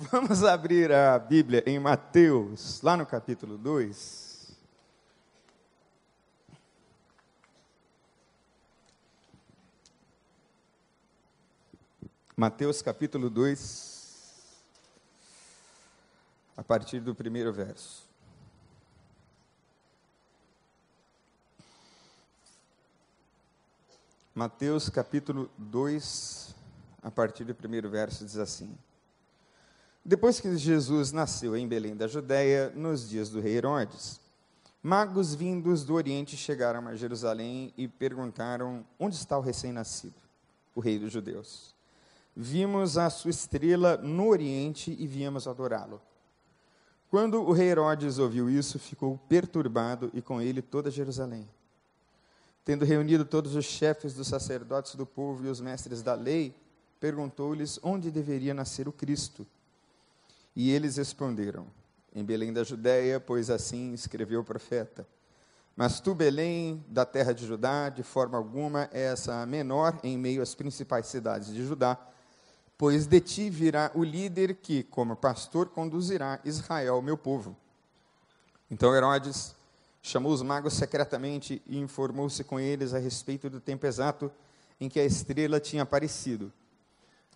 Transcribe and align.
Vamos 0.00 0.44
abrir 0.44 0.92
a 0.92 1.18
Bíblia 1.18 1.60
em 1.66 1.76
Mateus, 1.76 2.80
lá 2.82 2.96
no 2.96 3.04
capítulo 3.04 3.58
2. 3.58 4.56
Mateus 12.36 12.80
capítulo 12.80 13.28
2, 13.28 14.62
a 16.56 16.62
partir 16.62 17.00
do 17.00 17.12
primeiro 17.12 17.52
verso. 17.52 18.04
Mateus 24.32 24.88
capítulo 24.88 25.50
2, 25.58 26.54
a 27.02 27.10
partir 27.10 27.42
do 27.42 27.52
primeiro 27.52 27.90
verso, 27.90 28.24
diz 28.24 28.36
assim: 28.36 28.78
Depois 30.08 30.40
que 30.40 30.56
Jesus 30.56 31.12
nasceu 31.12 31.54
em 31.54 31.68
Belém 31.68 31.94
da 31.94 32.06
Judéia, 32.06 32.72
nos 32.74 33.06
dias 33.06 33.28
do 33.28 33.40
rei 33.40 33.58
Herodes, 33.58 34.18
magos 34.82 35.34
vindos 35.34 35.84
do 35.84 35.92
Oriente 35.92 36.34
chegaram 36.34 36.88
a 36.88 36.96
Jerusalém 36.96 37.74
e 37.76 37.86
perguntaram: 37.86 38.86
Onde 38.98 39.16
está 39.16 39.36
o 39.36 39.42
recém-nascido, 39.42 40.14
o 40.74 40.80
rei 40.80 40.98
dos 40.98 41.12
judeus? 41.12 41.74
Vimos 42.34 42.96
a 42.96 43.10
sua 43.10 43.30
estrela 43.30 43.98
no 43.98 44.28
Oriente 44.28 44.96
e 44.98 45.06
viemos 45.06 45.46
adorá-lo. 45.46 46.00
Quando 47.10 47.42
o 47.42 47.52
rei 47.52 47.68
Herodes 47.68 48.18
ouviu 48.18 48.48
isso, 48.48 48.78
ficou 48.78 49.20
perturbado 49.28 50.10
e 50.14 50.22
com 50.22 50.40
ele 50.40 50.62
toda 50.62 50.90
Jerusalém. 50.90 51.46
Tendo 52.64 52.86
reunido 52.86 53.26
todos 53.26 53.54
os 53.54 53.66
chefes 53.66 54.14
dos 54.14 54.28
sacerdotes 54.28 54.94
do 54.94 55.04
povo 55.04 55.44
e 55.44 55.50
os 55.50 55.60
mestres 55.60 56.00
da 56.00 56.14
lei, 56.14 56.54
perguntou-lhes 56.98 57.78
onde 57.82 58.10
deveria 58.10 58.54
nascer 58.54 58.88
o 58.88 58.92
Cristo. 58.92 59.46
E 60.58 60.72
eles 60.72 60.96
responderam: 60.96 61.68
Em 62.12 62.24
Belém 62.24 62.52
da 62.52 62.64
Judéia, 62.64 63.20
pois 63.20 63.48
assim 63.48 63.94
escreveu 63.94 64.40
o 64.40 64.44
profeta. 64.44 65.06
Mas 65.76 66.00
tu, 66.00 66.16
Belém, 66.16 66.84
da 66.88 67.06
terra 67.06 67.32
de 67.32 67.46
Judá, 67.46 67.88
de 67.88 68.02
forma 68.02 68.36
alguma 68.36 68.90
és 68.92 69.28
a 69.28 69.46
menor 69.46 69.96
em 70.02 70.18
meio 70.18 70.42
às 70.42 70.56
principais 70.56 71.06
cidades 71.06 71.54
de 71.54 71.64
Judá, 71.64 71.96
pois 72.76 73.06
de 73.06 73.20
ti 73.20 73.48
virá 73.48 73.92
o 73.94 74.02
líder 74.02 74.56
que, 74.56 74.82
como 74.82 75.14
pastor, 75.14 75.68
conduzirá 75.68 76.40
Israel, 76.44 77.00
meu 77.00 77.16
povo. 77.16 77.56
Então 78.68 78.92
Herodes 78.92 79.54
chamou 80.02 80.32
os 80.32 80.42
magos 80.42 80.74
secretamente 80.74 81.62
e 81.68 81.78
informou-se 81.78 82.42
com 82.42 82.58
eles 82.58 82.92
a 82.94 82.98
respeito 82.98 83.48
do 83.48 83.60
tempo 83.60 83.86
exato 83.86 84.28
em 84.80 84.88
que 84.88 84.98
a 84.98 85.04
estrela 85.04 85.60
tinha 85.60 85.84
aparecido. 85.84 86.52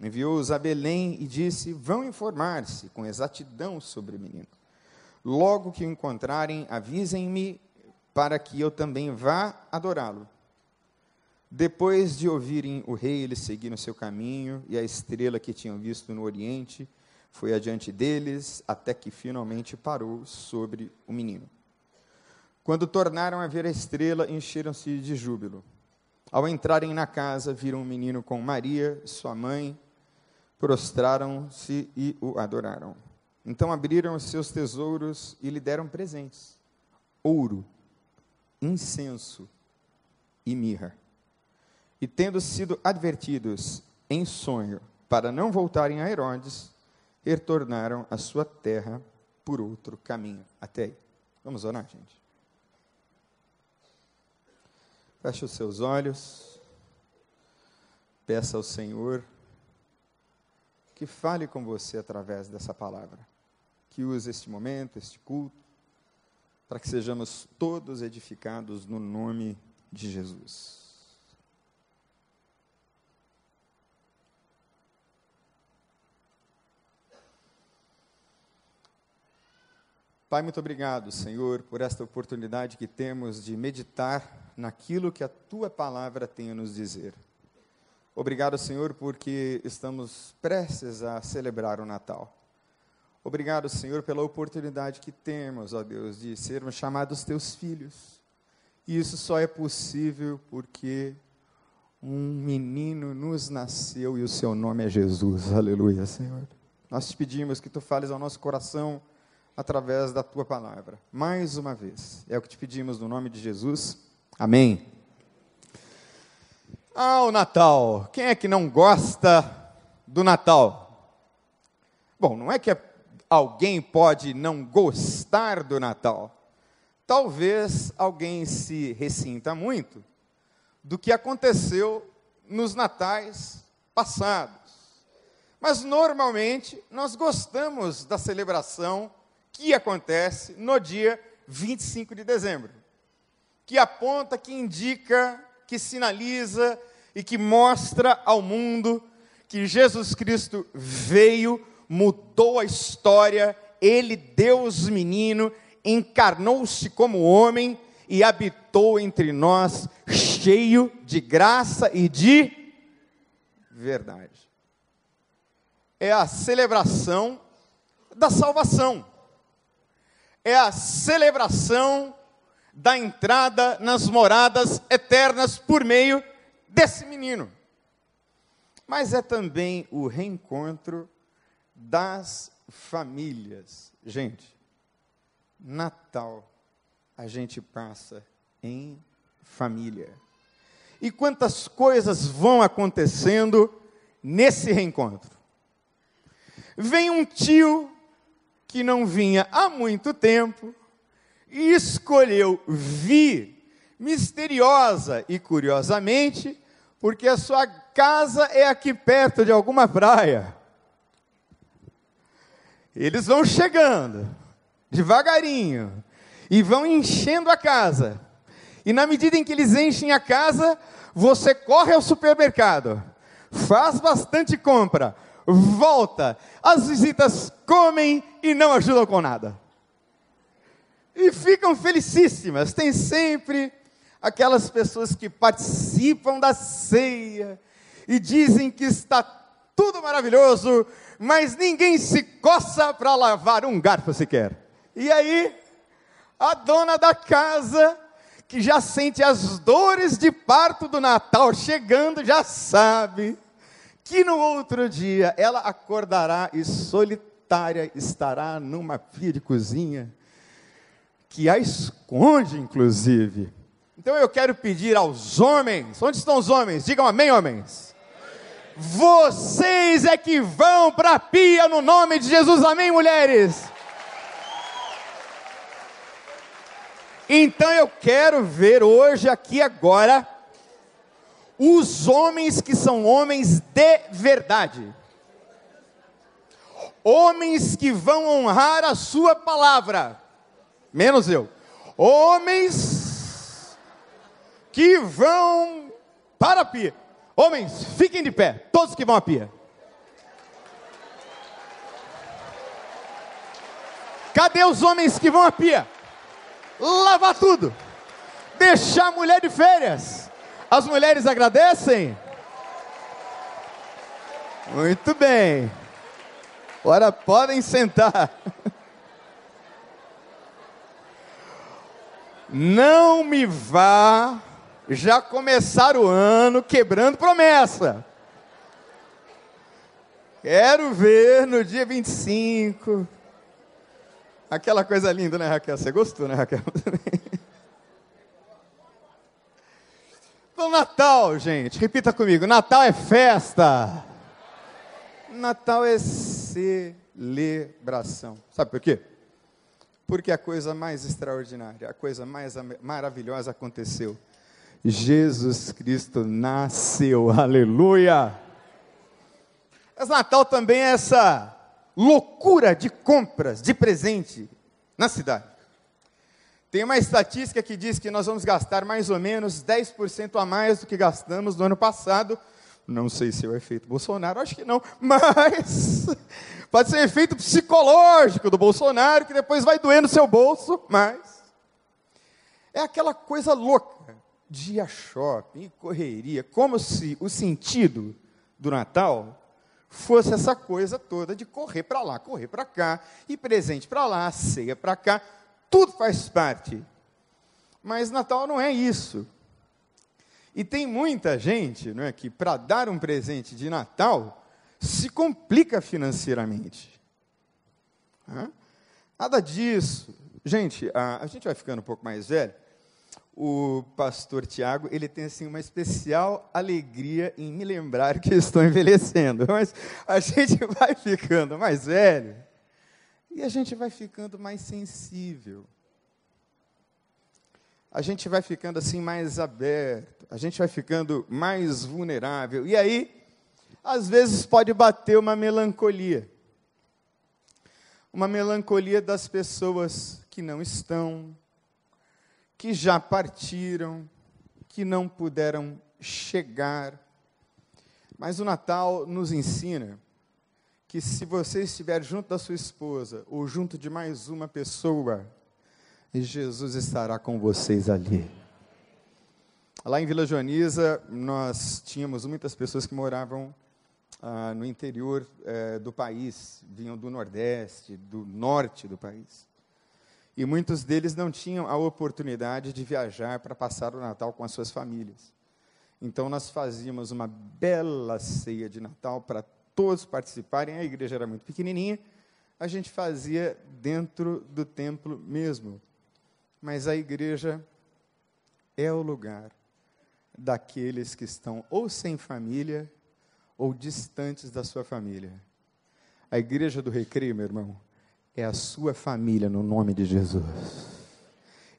Enviou-os 0.01 0.51
a 0.51 0.59
Belém 0.59 1.17
e 1.21 1.27
disse: 1.27 1.73
Vão 1.73 2.05
informar-se 2.05 2.89
com 2.91 3.07
exatidão 3.07 3.81
sobre 3.81 4.17
o 4.17 4.21
menino. 4.21 4.47
Logo 5.25 5.71
que 5.71 5.84
o 5.84 5.91
encontrarem, 5.91 6.67
avisem-me 6.69 7.61
para 8.12 8.39
que 8.39 8.61
eu 8.61 8.71
também 8.71 9.15
vá 9.15 9.55
adorá-lo. 9.71 10.29
Depois 11.51 12.19
de 12.19 12.29
ouvirem 12.29 12.83
o 12.87 12.95
rei, 12.95 13.23
eles 13.23 13.41
seguiram 13.41 13.77
seu 13.77 13.95
caminho, 13.95 14.65
e 14.69 14.79
a 14.79 14.83
estrela 14.83 15.39
que 15.39 15.53
tinham 15.53 15.79
visto 15.79 16.12
no 16.15 16.23
oriente 16.23 16.89
foi 17.31 17.53
adiante 17.53 17.93
deles, 17.93 18.62
até 18.67 18.93
que 18.95 19.11
finalmente 19.11 19.77
parou 19.77 20.25
sobre 20.25 20.91
o 21.06 21.12
menino. 21.12 21.49
Quando 22.65 22.87
tornaram 22.87 23.41
a 23.41 23.47
ver 23.47 23.67
a 23.67 23.71
estrela, 23.71 24.31
encheram-se 24.31 24.99
de 24.99 25.17
júbilo. 25.17 25.65
Ao 26.33 26.48
entrarem 26.48 26.94
na 26.94 27.06
casa, 27.06 27.52
viram 27.52 27.83
um 27.83 27.84
menino 27.84 28.22
com 28.22 28.41
Maria, 28.41 29.02
sua 29.05 29.34
mãe, 29.34 29.78
prostraram-se 30.58 31.91
e 31.94 32.16
o 32.22 32.38
adoraram. 32.38 32.97
Então 33.44 33.70
abriram 33.70 34.14
os 34.14 34.22
seus 34.22 34.50
tesouros 34.50 35.36
e 35.42 35.50
lhe 35.50 35.60
deram 35.60 35.86
presentes: 35.86 36.58
ouro, 37.22 37.62
incenso 38.62 39.47
e 40.47 40.56
mirra. 40.56 40.97
E 42.00 42.06
tendo 42.06 42.41
sido 42.41 42.81
advertidos 42.82 43.82
em 44.09 44.25
sonho 44.25 44.81
para 45.10 45.31
não 45.31 45.53
voltarem 45.53 46.00
a 46.00 46.10
Herodes, 46.10 46.72
retornaram 47.22 48.06
à 48.10 48.16
sua 48.16 48.44
terra 48.47 49.03
por 49.44 49.60
outro 49.60 49.98
caminho. 49.98 50.47
Até 50.59 50.84
aí. 50.84 50.97
Vamos 51.44 51.66
orar, 51.66 51.87
gente. 51.87 52.22
Feche 55.22 55.44
os 55.44 55.53
seus 55.53 55.78
olhos. 55.78 56.60
Peça 58.27 58.56
ao 58.56 58.62
Senhor 58.62 59.25
que 60.97 61.06
fale 61.06 61.47
com 61.47 61.65
você 61.65 61.99
através 61.99 62.49
dessa 62.49 62.75
palavra. 62.75 63.19
Que 63.91 64.03
use 64.03 64.28
este 64.28 64.50
momento, 64.50 64.99
este 64.99 65.19
culto, 65.21 65.65
para 66.69 66.81
que 66.81 66.88
sejamos 66.88 67.49
todos 67.56 68.03
edificados 68.03 68.84
no 68.84 68.99
nome 68.99 69.56
de 69.93 70.10
Jesus. 70.10 70.83
Pai, 80.28 80.43
muito 80.43 80.59
obrigado, 80.59 81.12
Senhor, 81.12 81.62
por 81.62 81.81
esta 81.81 82.03
oportunidade 82.03 82.77
que 82.77 82.87
temos 82.89 83.44
de 83.44 83.56
meditar 83.56 84.41
naquilo 84.62 85.11
que 85.11 85.25
a 85.25 85.28
tua 85.28 85.69
palavra 85.69 86.28
tem 86.28 86.53
a 86.53 86.55
nos 86.55 86.75
dizer. 86.75 87.12
Obrigado, 88.15 88.56
Senhor, 88.56 88.95
porque 88.95 89.61
estamos 89.65 90.34
prestes 90.41 91.03
a 91.03 91.21
celebrar 91.21 91.81
o 91.81 91.84
Natal. 91.84 92.33
Obrigado, 93.25 93.69
Senhor, 93.69 94.03
pela 94.05 94.22
oportunidade 94.22 95.01
que 95.01 95.11
temos, 95.11 95.72
ó 95.72 95.83
Deus, 95.83 96.21
de 96.21 96.37
sermos 96.37 96.77
chamados 96.77 97.25
teus 97.25 97.56
filhos. 97.56 98.22
E 98.87 98.97
isso 98.97 99.17
só 99.17 99.39
é 99.39 99.47
possível 99.47 100.41
porque 100.49 101.15
um 102.01 102.34
menino 102.34 103.15
nos 103.15 103.49
nasceu 103.49 104.17
e 104.17 104.22
o 104.22 104.28
seu 104.28 104.55
nome 104.55 104.84
é 104.84 104.89
Jesus. 104.89 105.53
Aleluia, 105.53 106.06
Senhor. 106.06 106.47
Nós 106.89 107.09
te 107.09 107.17
pedimos 107.17 107.61
que 107.61 107.69
tu 107.69 107.81
fales 107.81 108.11
ao 108.11 108.19
nosso 108.19 108.39
coração 108.39 109.03
através 109.56 110.12
da 110.12 110.22
tua 110.22 110.45
palavra. 110.45 110.99
Mais 111.11 111.56
uma 111.56 111.75
vez, 111.75 112.25
é 112.28 112.39
o 112.39 112.43
que 112.43 112.49
te 112.49 112.59
pedimos 112.59 112.99
no 113.01 113.09
nome 113.09 113.28
de 113.28 113.41
Jesus. 113.41 114.12
Amém. 114.38 114.87
Ah, 116.94 117.22
o 117.22 117.32
Natal. 117.32 118.09
Quem 118.12 118.25
é 118.26 118.34
que 118.34 118.48
não 118.48 118.69
gosta 118.69 119.48
do 120.06 120.25
Natal? 120.25 121.19
Bom, 122.19 122.37
não 122.37 122.50
é 122.50 122.59
que 122.59 122.76
alguém 123.28 123.81
pode 123.81 124.34
não 124.34 124.65
gostar 124.65 125.62
do 125.62 125.78
Natal. 125.78 126.34
Talvez 127.06 127.92
alguém 127.97 128.44
se 128.47 128.94
ressinta 128.94 129.54
muito 129.54 130.03
do 130.82 130.98
que 130.98 131.12
aconteceu 131.12 132.10
nos 132.48 132.75
natais 132.75 133.65
passados. 133.94 134.72
Mas 135.60 135.84
normalmente 135.84 136.82
nós 136.91 137.15
gostamos 137.15 138.04
da 138.04 138.19
celebração 138.19 139.10
que 139.53 139.75
acontece 139.75 140.54
no 140.54 140.81
dia 140.81 141.21
25 141.47 142.15
de 142.15 142.25
dezembro 142.25 142.81
que 143.72 143.78
aponta, 143.78 144.37
que 144.37 144.53
indica, 144.53 145.43
que 145.66 145.78
sinaliza 145.78 146.78
e 147.15 147.25
que 147.25 147.38
mostra 147.38 148.21
ao 148.22 148.43
mundo 148.43 149.03
que 149.49 149.66
Jesus 149.66 150.15
Cristo 150.15 150.66
veio, 150.75 151.59
mudou 151.88 152.59
a 152.59 152.66
história, 152.66 153.56
ele, 153.81 154.15
Deus 154.15 154.91
menino, 154.91 155.50
encarnou-se 155.83 156.91
como 156.91 157.22
homem 157.22 157.81
e 158.06 158.22
habitou 158.22 159.00
entre 159.00 159.33
nós, 159.33 159.89
cheio 160.06 160.93
de 161.04 161.19
graça 161.19 161.91
e 161.94 162.10
de 162.10 162.53
verdade. 163.71 164.50
É 165.99 166.12
a 166.12 166.27
celebração 166.27 167.41
da 168.15 168.28
salvação, 168.28 169.03
é 170.45 170.54
a 170.54 170.71
celebração 170.71 172.15
da 172.72 172.97
entrada 172.97 173.78
nas 173.78 174.09
moradas 174.09 174.80
eternas 174.89 175.59
por 175.59 175.84
meio 175.84 176.22
desse 176.69 177.04
menino. 177.04 177.51
Mas 178.86 179.13
é 179.13 179.21
também 179.21 179.86
o 179.91 180.07
reencontro 180.07 181.09
das 181.74 182.51
famílias. 182.69 183.92
Gente, 184.04 184.57
Natal 185.59 186.48
a 187.16 187.27
gente 187.27 187.60
passa 187.60 188.24
em 188.63 189.03
família. 189.42 190.13
E 191.01 191.10
quantas 191.10 191.69
coisas 191.69 192.27
vão 192.27 192.63
acontecendo 192.63 193.72
nesse 194.22 194.72
reencontro? 194.72 195.30
Vem 196.77 197.10
um 197.10 197.24
tio 197.24 197.91
que 198.66 198.83
não 198.83 199.04
vinha 199.04 199.47
há 199.53 199.69
muito 199.69 200.15
tempo, 200.15 200.74
e 201.53 201.75
escolheu 201.75 202.59
vir 202.66 203.63
misteriosa 204.01 205.22
e 205.28 205.39
curiosamente, 205.39 206.59
porque 206.99 207.28
a 207.28 207.37
sua 207.37 207.66
casa 207.66 208.45
é 208.47 208.66
aqui 208.66 208.95
perto 208.95 209.45
de 209.45 209.53
alguma 209.53 209.87
praia. 209.87 210.57
Eles 212.97 213.27
vão 213.27 213.45
chegando, 213.45 214.27
devagarinho, 214.91 216.03
e 216.51 216.63
vão 216.63 216.87
enchendo 216.87 217.51
a 217.51 217.57
casa. 217.57 218.19
E 218.84 218.93
na 218.93 219.07
medida 219.07 219.37
em 219.37 219.45
que 219.45 219.53
eles 219.53 219.75
enchem 219.75 220.10
a 220.10 220.19
casa, 220.19 220.78
você 221.15 221.55
corre 221.55 221.93
ao 221.93 222.01
supermercado, 222.01 223.03
faz 223.51 224.01
bastante 224.01 224.57
compra, 224.57 225.15
volta, 225.47 226.37
as 226.63 226.89
visitas 226.89 227.53
comem 227.66 228.25
e 228.43 228.55
não 228.55 228.72
ajudam 228.72 229.05
com 229.05 229.21
nada. 229.21 229.61
E 231.14 231.32
ficam 231.32 231.76
felicíssimas. 231.76 232.72
Tem 232.72 232.92
sempre 232.92 233.72
aquelas 234.20 234.70
pessoas 234.70 235.14
que 235.14 235.28
participam 235.28 236.38
da 236.38 236.54
ceia 236.54 237.60
e 238.06 238.18
dizem 238.18 238.70
que 238.70 238.84
está 238.84 239.22
tudo 239.74 240.03
maravilhoso, 240.03 240.86
mas 241.18 241.56
ninguém 241.56 241.98
se 241.98 242.22
coça 242.22 242.92
para 242.94 243.14
lavar 243.14 243.64
um 243.64 243.80
garfo 243.80 244.12
sequer. 244.12 244.56
E 244.94 245.10
aí, 245.10 245.54
a 246.38 246.54
dona 246.54 246.97
da 246.97 247.14
casa, 247.14 247.98
que 248.47 248.60
já 248.60 248.80
sente 248.80 249.22
as 249.22 249.59
dores 249.59 250.18
de 250.18 250.30
parto 250.30 250.86
do 250.86 251.00
Natal 251.00 251.54
chegando, 251.54 252.24
já 252.24 252.44
sabe 252.44 253.38
que 254.04 254.24
no 254.24 254.36
outro 254.36 254.88
dia 254.88 255.34
ela 255.36 255.60
acordará 255.60 256.50
e 256.52 256.64
solitária 256.64 257.90
estará 257.94 258.61
numa 258.61 258.99
pia 258.99 259.32
de 259.32 259.40
cozinha, 259.40 260.12
que 261.33 261.49
a 261.49 261.59
esconde, 261.59 262.59
inclusive. 262.59 263.52
Então 263.97 264.14
eu 264.17 264.29
quero 264.29 264.55
pedir 264.55 264.97
aos 264.97 265.40
homens, 265.40 266.00
onde 266.02 266.19
estão 266.19 266.37
os 266.37 266.50
homens? 266.50 266.85
Digam 266.85 267.07
amém, 267.07 267.31
homens. 267.31 267.95
Vocês 268.76 270.05
é 270.05 270.17
que 270.17 270.40
vão 270.40 270.93
para 270.93 271.12
a 271.12 271.19
pia 271.19 271.69
no 271.69 271.81
nome 271.81 272.19
de 272.19 272.29
Jesus, 272.29 272.62
amém, 272.64 272.90
mulheres? 272.90 273.64
Então 277.29 277.71
eu 277.71 277.88
quero 277.88 278.45
ver 278.45 278.83
hoje, 278.83 279.26
aqui 279.29 279.62
agora, 279.62 280.29
os 281.59 282.09
homens 282.09 282.61
que 282.61 282.76
são 282.76 283.07
homens 283.07 283.61
de 283.61 284.00
verdade. 284.11 284.95
Homens 287.02 287.75
que 287.75 287.90
vão 287.90 288.29
honrar 288.29 288.85
a 288.85 288.95
sua 288.95 289.35
palavra. 289.35 290.22
Menos 290.92 291.28
eu. 291.28 291.49
Homens 291.97 293.76
que 294.71 294.99
vão 294.99 295.92
para 296.38 296.62
a 296.62 296.64
pia. 296.64 296.94
Homens, 297.35 297.85
fiquem 297.97 298.23
de 298.23 298.30
pé, 298.30 298.66
todos 298.71 298.94
que 298.94 299.04
vão 299.04 299.16
à 299.16 299.21
pia. 299.21 299.50
Cadê 304.35 304.64
os 304.64 304.83
homens 304.83 305.18
que 305.18 305.30
vão 305.30 305.42
à 305.42 305.52
pia? 305.52 305.87
Lavar 306.80 307.35
tudo. 307.35 307.75
Deixar 308.59 309.09
a 309.09 309.12
mulher 309.12 309.40
de 309.40 309.50
férias. 309.50 310.30
As 310.71 310.87
mulheres 310.87 311.26
agradecem? 311.26 312.16
Muito 314.68 315.14
bem. 315.14 315.71
Agora 316.80 317.12
podem 317.12 317.61
sentar. 317.61 318.30
Não 322.52 323.25
me 323.25 323.47
vá 323.47 324.38
já 324.88 325.23
começar 325.23 325.97
o 325.97 326.07
ano 326.07 326.62
quebrando 326.62 327.16
promessa. 327.16 328.04
Quero 330.43 330.93
ver 330.93 331.47
no 331.47 331.64
dia 331.64 331.87
25. 331.87 333.09
Aquela 334.50 334.85
coisa 334.85 335.11
linda, 335.11 335.38
né, 335.38 335.49
Raquel? 335.49 335.78
Você 335.78 335.90
gostou, 335.90 336.28
né, 336.28 336.35
Raquel? 336.35 336.61
Então, 340.55 340.71
Natal, 340.71 341.38
gente, 341.40 341.76
repita 341.76 342.12
comigo: 342.12 342.47
Natal 342.47 342.85
é 342.85 342.93
festa. 342.93 344.05
Natal 345.28 345.85
é 345.85 345.99
celebração. 345.99 348.38
Sabe 348.49 348.71
por 348.71 348.78
quê? 348.78 349.00
Porque 350.12 350.30
a 350.30 350.37
coisa 350.37 350.75
mais 350.75 351.06
extraordinária, 351.06 351.88
a 351.88 351.94
coisa 351.94 352.26
mais 352.26 352.54
maravilhosa 352.82 353.50
aconteceu. 353.50 354.14
Jesus 354.85 355.73
Cristo 355.73 356.23
nasceu, 356.23 357.30
aleluia! 357.30 358.38
Mas 359.99 360.11
Natal 360.11 360.44
também 360.44 360.80
é 360.80 360.92
essa 360.92 361.56
loucura 361.97 362.75
de 362.75 362.90
compras, 362.90 363.62
de 363.62 363.73
presente 363.73 364.50
na 364.99 365.09
cidade. 365.09 365.44
Tem 366.70 366.85
uma 366.85 366.99
estatística 366.99 367.62
que 367.62 367.75
diz 367.75 367.99
que 367.99 368.11
nós 368.11 368.26
vamos 368.26 368.44
gastar 368.44 368.85
mais 368.85 369.09
ou 369.09 369.18
menos 369.18 369.64
10% 369.64 370.38
a 370.38 370.44
mais 370.44 370.80
do 370.80 370.87
que 370.87 370.97
gastamos 370.99 371.56
no 371.56 371.64
ano 371.64 371.76
passado. 371.76 372.38
Não 372.87 373.09
sei 373.09 373.31
se 373.31 373.47
é 373.47 373.49
o 373.49 373.55
efeito 373.57 373.88
Bolsonaro, 373.88 374.40
acho 374.40 374.57
que 374.57 374.64
não, 374.64 374.83
mas 375.00 376.07
pode 376.71 376.90
ser 376.90 376.99
efeito 376.99 377.37
psicológico 377.37 378.50
do 378.50 378.59
Bolsonaro, 378.59 379.25
que 379.25 379.33
depois 379.33 379.64
vai 379.64 379.79
doer 379.79 380.02
no 380.02 380.09
seu 380.09 380.26
bolso, 380.26 380.81
mas 380.88 381.43
é 382.75 382.81
aquela 382.81 383.14
coisa 383.14 383.55
louca 383.55 384.17
de 384.50 384.81
a 384.81 384.87
shopping, 384.87 385.71
correria, 385.79 386.43
como 386.43 386.79
se 386.79 387.17
o 387.21 387.29
sentido 387.29 388.14
do 388.59 388.71
Natal 388.71 389.38
fosse 389.88 390.35
essa 390.35 390.55
coisa 390.55 390.99
toda 390.99 391.37
de 391.37 391.45
correr 391.45 391.83
para 391.83 392.02
lá, 392.02 392.19
correr 392.19 392.49
para 392.49 392.64
cá, 392.64 393.00
e 393.29 393.37
presente 393.37 393.87
para 393.87 394.07
lá, 394.07 394.31
ceia 394.31 394.75
para 394.75 394.97
cá 394.97 395.23
tudo 395.73 395.93
faz 395.93 396.29
parte. 396.29 396.85
Mas 397.83 398.11
Natal 398.11 398.47
não 398.47 398.61
é 398.61 398.71
isso. 398.71 399.26
E 400.54 400.64
tem 400.64 400.87
muita 400.87 401.38
gente 401.38 401.95
não 401.95 402.04
é, 402.04 402.12
que, 402.12 402.28
para 402.28 402.57
dar 402.57 402.88
um 402.88 402.99
presente 402.99 403.54
de 403.54 403.71
Natal, 403.71 404.45
se 404.78 405.09
complica 405.09 405.81
financeiramente. 405.81 407.00
Nada 409.19 409.40
disso. 409.40 410.14
Gente, 410.45 410.90
a, 410.93 411.23
a, 411.23 411.26
gente 411.26 411.45
vai 411.45 411.54
ficando 411.54 411.78
um 411.78 411.85
pouco 411.85 412.04
mais 412.04 412.28
velho. 412.28 412.52
O 413.35 413.85
pastor 413.97 414.45
Tiago, 414.45 414.88
ele 414.90 415.09
tem 415.09 415.25
assim 415.25 415.47
uma 415.47 415.61
especial 415.61 416.50
alegria 416.52 417.33
em 417.38 417.50
me 417.50 417.64
lembrar 417.64 418.21
que 418.21 418.35
estou 418.35 418.62
envelhecendo. 418.62 419.47
Mas 419.49 419.75
a 420.07 420.21
gente 420.21 420.59
vai 420.78 420.95
ficando 420.95 421.59
mais 421.59 421.87
velho 421.87 422.37
e 423.31 423.43
a 423.43 423.49
gente 423.49 423.75
vai 423.75 423.88
ficando 423.88 424.38
mais 424.38 424.61
sensível. 424.61 425.65
A 427.95 428.01
gente 428.01 428.27
vai 428.27 428.41
ficando 428.41 428.79
assim 428.79 429.03
mais 429.03 429.39
aberto, 429.39 430.27
a 430.31 430.39
gente 430.39 430.59
vai 430.59 430.67
ficando 430.67 431.27
mais 431.29 431.85
vulnerável. 431.85 432.67
E 432.67 432.75
aí, 432.75 433.23
às 433.85 434.09
vezes 434.09 434.47
pode 434.47 434.73
bater 434.73 435.19
uma 435.19 435.37
melancolia. 435.37 436.27
Uma 438.11 438.27
melancolia 438.27 439.03
das 439.03 439.29
pessoas 439.29 440.25
que 440.31 440.41
não 440.41 440.63
estão, 440.63 441.37
que 442.57 442.73
já 442.73 442.99
partiram, 442.99 444.09
que 444.69 444.87
não 444.87 445.07
puderam 445.07 445.79
chegar. 446.01 446.99
Mas 448.17 448.41
o 448.41 448.45
Natal 448.45 449.07
nos 449.07 449.33
ensina 449.33 450.01
que 450.89 450.99
se 450.99 451.27
você 451.27 451.65
estiver 451.65 452.03
junto 452.03 452.31
da 452.31 452.39
sua 452.39 452.55
esposa 452.55 453.23
ou 453.27 453.47
junto 453.47 453.77
de 453.77 453.91
mais 453.91 454.29
uma 454.29 454.49
pessoa, 454.49 455.27
Jesus 456.21 456.75
estará 456.75 457.19
com 457.19 457.38
vocês 457.38 457.88
ali. 457.88 458.31
Lá 459.83 460.00
em 460.00 460.04
Vila 460.04 460.26
Joaniza, 460.26 461.02
nós 461.09 461.83
tínhamos 461.85 462.26
muitas 462.26 462.54
pessoas 462.54 462.87
que 462.87 462.95
moravam 462.95 463.54
ah, 464.21 464.52
no 464.54 464.66
interior 464.66 465.26
eh, 465.45 465.78
do 465.78 465.90
país, 465.90 466.62
vinham 466.69 466.99
do 466.99 467.11
Nordeste, 467.11 467.97
do 467.97 468.26
Norte 468.26 468.87
do 468.87 468.99
país. 468.99 469.47
E 470.37 470.45
muitos 470.45 470.85
deles 470.85 471.14
não 471.14 471.31
tinham 471.31 471.66
a 471.66 471.76
oportunidade 471.76 472.75
de 472.75 472.85
viajar 472.85 473.40
para 473.40 473.54
passar 473.54 473.95
o 473.95 474.00
Natal 474.00 474.35
com 474.35 474.45
as 474.45 474.52
suas 474.52 474.71
famílias. 474.71 475.33
Então, 476.00 476.28
nós 476.28 476.50
fazíamos 476.50 477.11
uma 477.11 477.26
bela 477.26 478.19
ceia 478.19 478.69
de 478.69 478.81
Natal 478.81 479.21
para 479.23 479.42
todos 479.75 480.04
participarem, 480.04 480.76
a 480.76 480.85
igreja 480.85 481.14
era 481.14 481.26
muito 481.26 481.42
pequenininha, 481.42 481.99
a 482.61 482.66
gente 482.66 482.90
fazia 482.90 483.57
dentro 483.81 484.45
do 484.50 484.64
templo 484.64 485.19
mesmo. 485.19 485.81
Mas 486.62 486.87
a 486.87 486.95
igreja 486.95 487.62
é 488.76 488.92
o 488.92 489.02
lugar 489.02 489.50
daqueles 490.38 491.16
que 491.16 491.25
estão 491.25 491.64
ou 491.69 491.88
sem 491.88 492.16
família 492.16 492.90
ou 493.59 493.75
distantes 493.75 494.49
da 494.49 494.62
sua 494.62 494.85
família. 494.85 495.33
A 496.31 496.38
igreja 496.38 496.81
do 496.81 496.88
recreio, 496.88 497.35
meu 497.35 497.45
irmão, 497.45 497.76
é 498.35 498.45
a 498.45 498.54
sua 498.54 498.95
família 498.95 499.49
no 499.50 499.62
nome 499.62 499.92
de 499.92 500.04
Jesus. 500.04 500.45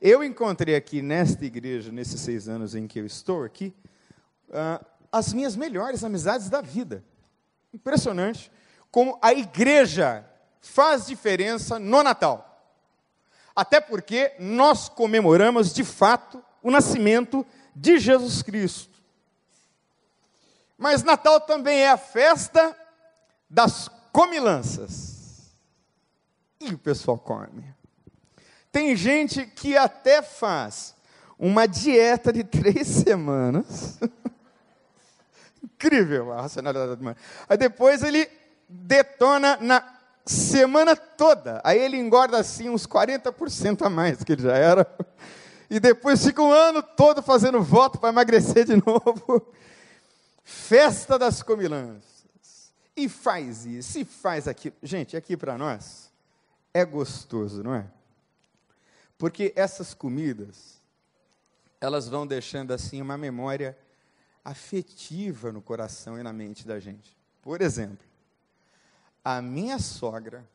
Eu 0.01 0.21
encontrei 0.21 0.75
aqui 0.75 1.01
nesta 1.01 1.45
igreja, 1.45 1.89
nesses 1.89 2.19
seis 2.19 2.49
anos 2.49 2.75
em 2.75 2.85
que 2.85 2.99
eu 2.99 3.05
estou 3.05 3.45
aqui, 3.45 3.73
uh, 4.49 4.85
as 5.09 5.33
minhas 5.33 5.55
melhores 5.55 6.03
amizades 6.03 6.49
da 6.49 6.61
vida. 6.61 7.03
Impressionante 7.73 8.51
como 8.91 9.17
a 9.21 9.33
igreja 9.33 10.23
faz 10.59 11.07
diferença 11.07 11.79
no 11.79 12.03
Natal. 12.03 12.52
Até 13.55 13.79
porque 13.79 14.33
nós 14.39 14.89
comemoramos 14.89 15.73
de 15.73 15.83
fato 15.83 16.43
o 16.61 16.71
nascimento 16.71 17.45
de 17.75 17.99
Jesus 17.99 18.41
Cristo. 18.41 18.93
Mas 20.77 21.03
Natal 21.03 21.39
também 21.39 21.79
é 21.79 21.91
a 21.91 21.97
festa 21.97 22.75
das 23.49 23.89
comilanças. 24.11 25.53
E 26.59 26.73
o 26.73 26.77
pessoal 26.77 27.17
come. 27.17 27.73
Tem 28.71 28.95
gente 28.95 29.45
que 29.45 29.77
até 29.77 30.21
faz 30.21 30.95
uma 31.37 31.67
dieta 31.67 32.33
de 32.33 32.43
três 32.43 32.87
semanas. 33.05 33.99
Incrível 35.63 36.31
a 36.31 36.41
racionalidade 36.41 36.99
humana. 36.99 37.17
Aí 37.47 37.57
depois 37.57 38.01
ele 38.01 38.29
detona 38.67 39.57
na 39.61 39.99
semana 40.25 40.95
toda. 40.95 41.61
Aí 41.63 41.79
ele 41.79 41.97
engorda 41.97 42.37
assim 42.37 42.69
uns 42.69 42.87
40% 42.87 43.85
a 43.85 43.89
mais 43.89 44.23
que 44.23 44.33
ele 44.33 44.43
já 44.43 44.55
era. 44.55 44.87
E 45.69 45.79
depois 45.79 46.23
fica 46.23 46.41
um 46.41 46.51
ano 46.51 46.83
todo 46.83 47.21
fazendo 47.21 47.61
voto 47.61 47.99
para 47.99 48.09
emagrecer 48.09 48.65
de 48.65 48.75
novo. 48.75 49.53
Festa 50.43 51.17
das 51.17 51.41
comilanças. 51.41 52.13
E 52.95 53.09
faz 53.09 53.65
isso, 53.65 53.97
e 53.97 54.05
faz 54.05 54.47
aquilo. 54.47 54.75
Gente, 54.83 55.17
aqui 55.17 55.35
para 55.35 55.57
nós 55.57 56.11
é 56.73 56.85
gostoso, 56.85 57.63
não 57.63 57.73
é? 57.73 57.87
Porque 59.17 59.51
essas 59.55 59.93
comidas, 59.93 60.79
elas 61.81 62.07
vão 62.07 62.27
deixando 62.27 62.71
assim 62.71 63.01
uma 63.01 63.17
memória 63.17 63.77
afetiva 64.43 65.51
no 65.51 65.61
coração 65.61 66.19
e 66.19 66.23
na 66.23 66.33
mente 66.33 66.67
da 66.67 66.79
gente. 66.79 67.17
Por 67.41 67.61
exemplo, 67.61 68.05
a 69.23 69.41
minha 69.41 69.79
sogra 69.79 70.45